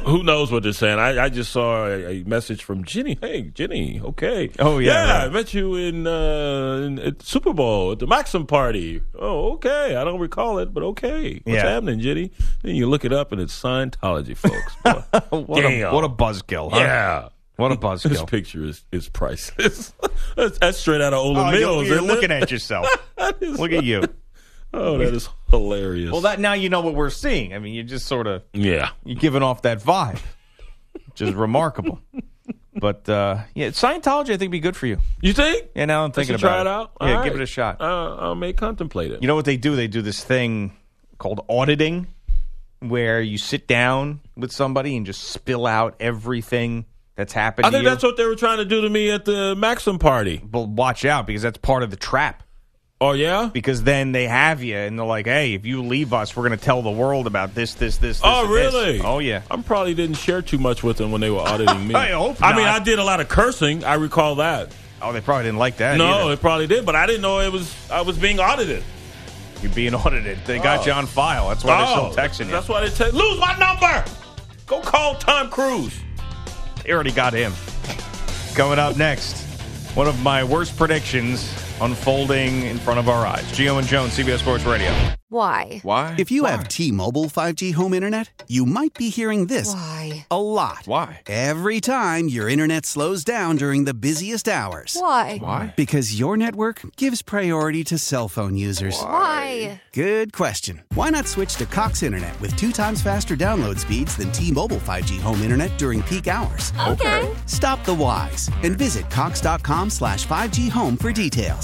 [0.05, 0.99] who knows what they're saying?
[0.99, 3.17] I, I just saw a, a message from Jenny.
[3.21, 4.01] Hey, Jenny.
[4.03, 4.51] Okay.
[4.59, 5.13] Oh, yeah, yeah.
[5.19, 5.25] right.
[5.27, 9.03] I met you in, uh, in at Super Bowl at the Maxim party.
[9.19, 9.95] Oh, okay.
[9.97, 11.35] I don't recall it, but okay.
[11.45, 11.69] What's Yeah.
[11.71, 12.33] happening, Jenny?
[12.63, 14.77] Then you look it up, and it's Scientology, folks.
[15.31, 15.93] What a Damn.
[15.95, 16.71] what a buzzkill!
[16.73, 16.79] Huh?
[16.79, 17.29] yeah.
[17.57, 18.11] what a buzzkill!
[18.11, 19.93] This picture is, is priceless.
[20.37, 21.87] that's, that's straight out of Ola Oh, you're, Mills.
[21.87, 22.43] you're isn't looking it?
[22.43, 22.87] at yourself.
[23.41, 24.03] Look at you.
[24.77, 26.11] Oh, that is hilarious.
[26.11, 27.55] Well, that now you know what we're seeing.
[27.55, 28.91] I mean, you're just sort of yeah.
[29.05, 30.19] you're giving off that vibe,
[31.07, 32.01] which is remarkable.
[32.77, 34.99] But uh, yeah, Scientology, I think, would be good for you.
[35.21, 35.69] You think?
[35.77, 36.91] Yeah, now I'm thinking try it out.
[37.01, 37.41] Yeah, All give right.
[37.41, 37.81] it a shot.
[37.81, 39.23] Uh, I may contemplate it.
[39.23, 39.77] You know what they do?
[39.77, 40.77] They do this thing
[41.19, 42.09] called auditing,
[42.81, 47.77] where you sit down with somebody and just spill out everything that's happened I to
[47.77, 47.91] think you.
[47.91, 50.43] that's what they were trying to do to me at the Maxim party.
[50.45, 52.43] but watch out because that's part of the trap.
[53.05, 53.51] Oh yeah.
[53.53, 56.59] Because then they have you and they're like, "Hey, if you leave us, we're going
[56.59, 59.01] to tell the world about this, this, this." this Oh and this." really?
[59.01, 59.43] Oh yeah.
[59.51, 61.95] I probably didn't share too much with them when they were auditing me.
[61.95, 62.67] I hope I mean.
[62.67, 63.85] I did a lot of cursing.
[63.85, 64.75] I recall that.
[65.03, 65.99] Oh, they probably didn't like that.
[65.99, 67.75] no, it probably did, but I didn't know it was.
[67.91, 68.83] I was being audited.
[69.61, 70.39] you're being audited.
[70.47, 70.87] They got Oh.
[70.87, 71.51] you on file.
[71.51, 72.53] That's why oh, they're still oh, texting you.
[72.53, 73.13] That's why they text.
[73.13, 74.03] Lose my number.
[74.67, 75.95] Go call Tom Cruise.
[76.83, 77.53] They already got him.
[78.55, 79.43] Coming up next,
[79.95, 83.45] one of my worst predictions unfolding in front of our eyes.
[83.53, 84.93] Gio and Jones, CBS Sports Radio.
[85.29, 85.81] Why?
[85.83, 86.15] Why?
[86.17, 90.27] If you have T-Mobile 5G home internet, you might be hearing this Why?
[90.31, 90.83] a lot.
[90.87, 91.23] Why?
[91.27, 94.97] Every time your internet slows down during the busiest hours.
[94.99, 95.39] Why?
[95.43, 95.75] Why?
[95.77, 98.95] Because your network gives priority to cell phone users.
[99.01, 99.81] Why?
[99.93, 100.83] Good question.
[100.95, 105.21] Why not switch to Cox Internet with two times faster download speeds than T-Mobile 5G
[105.21, 106.73] home internet during peak hours?
[106.87, 107.29] Okay.
[107.47, 111.64] Stop the whys and visit cox.com slash 5G home for details.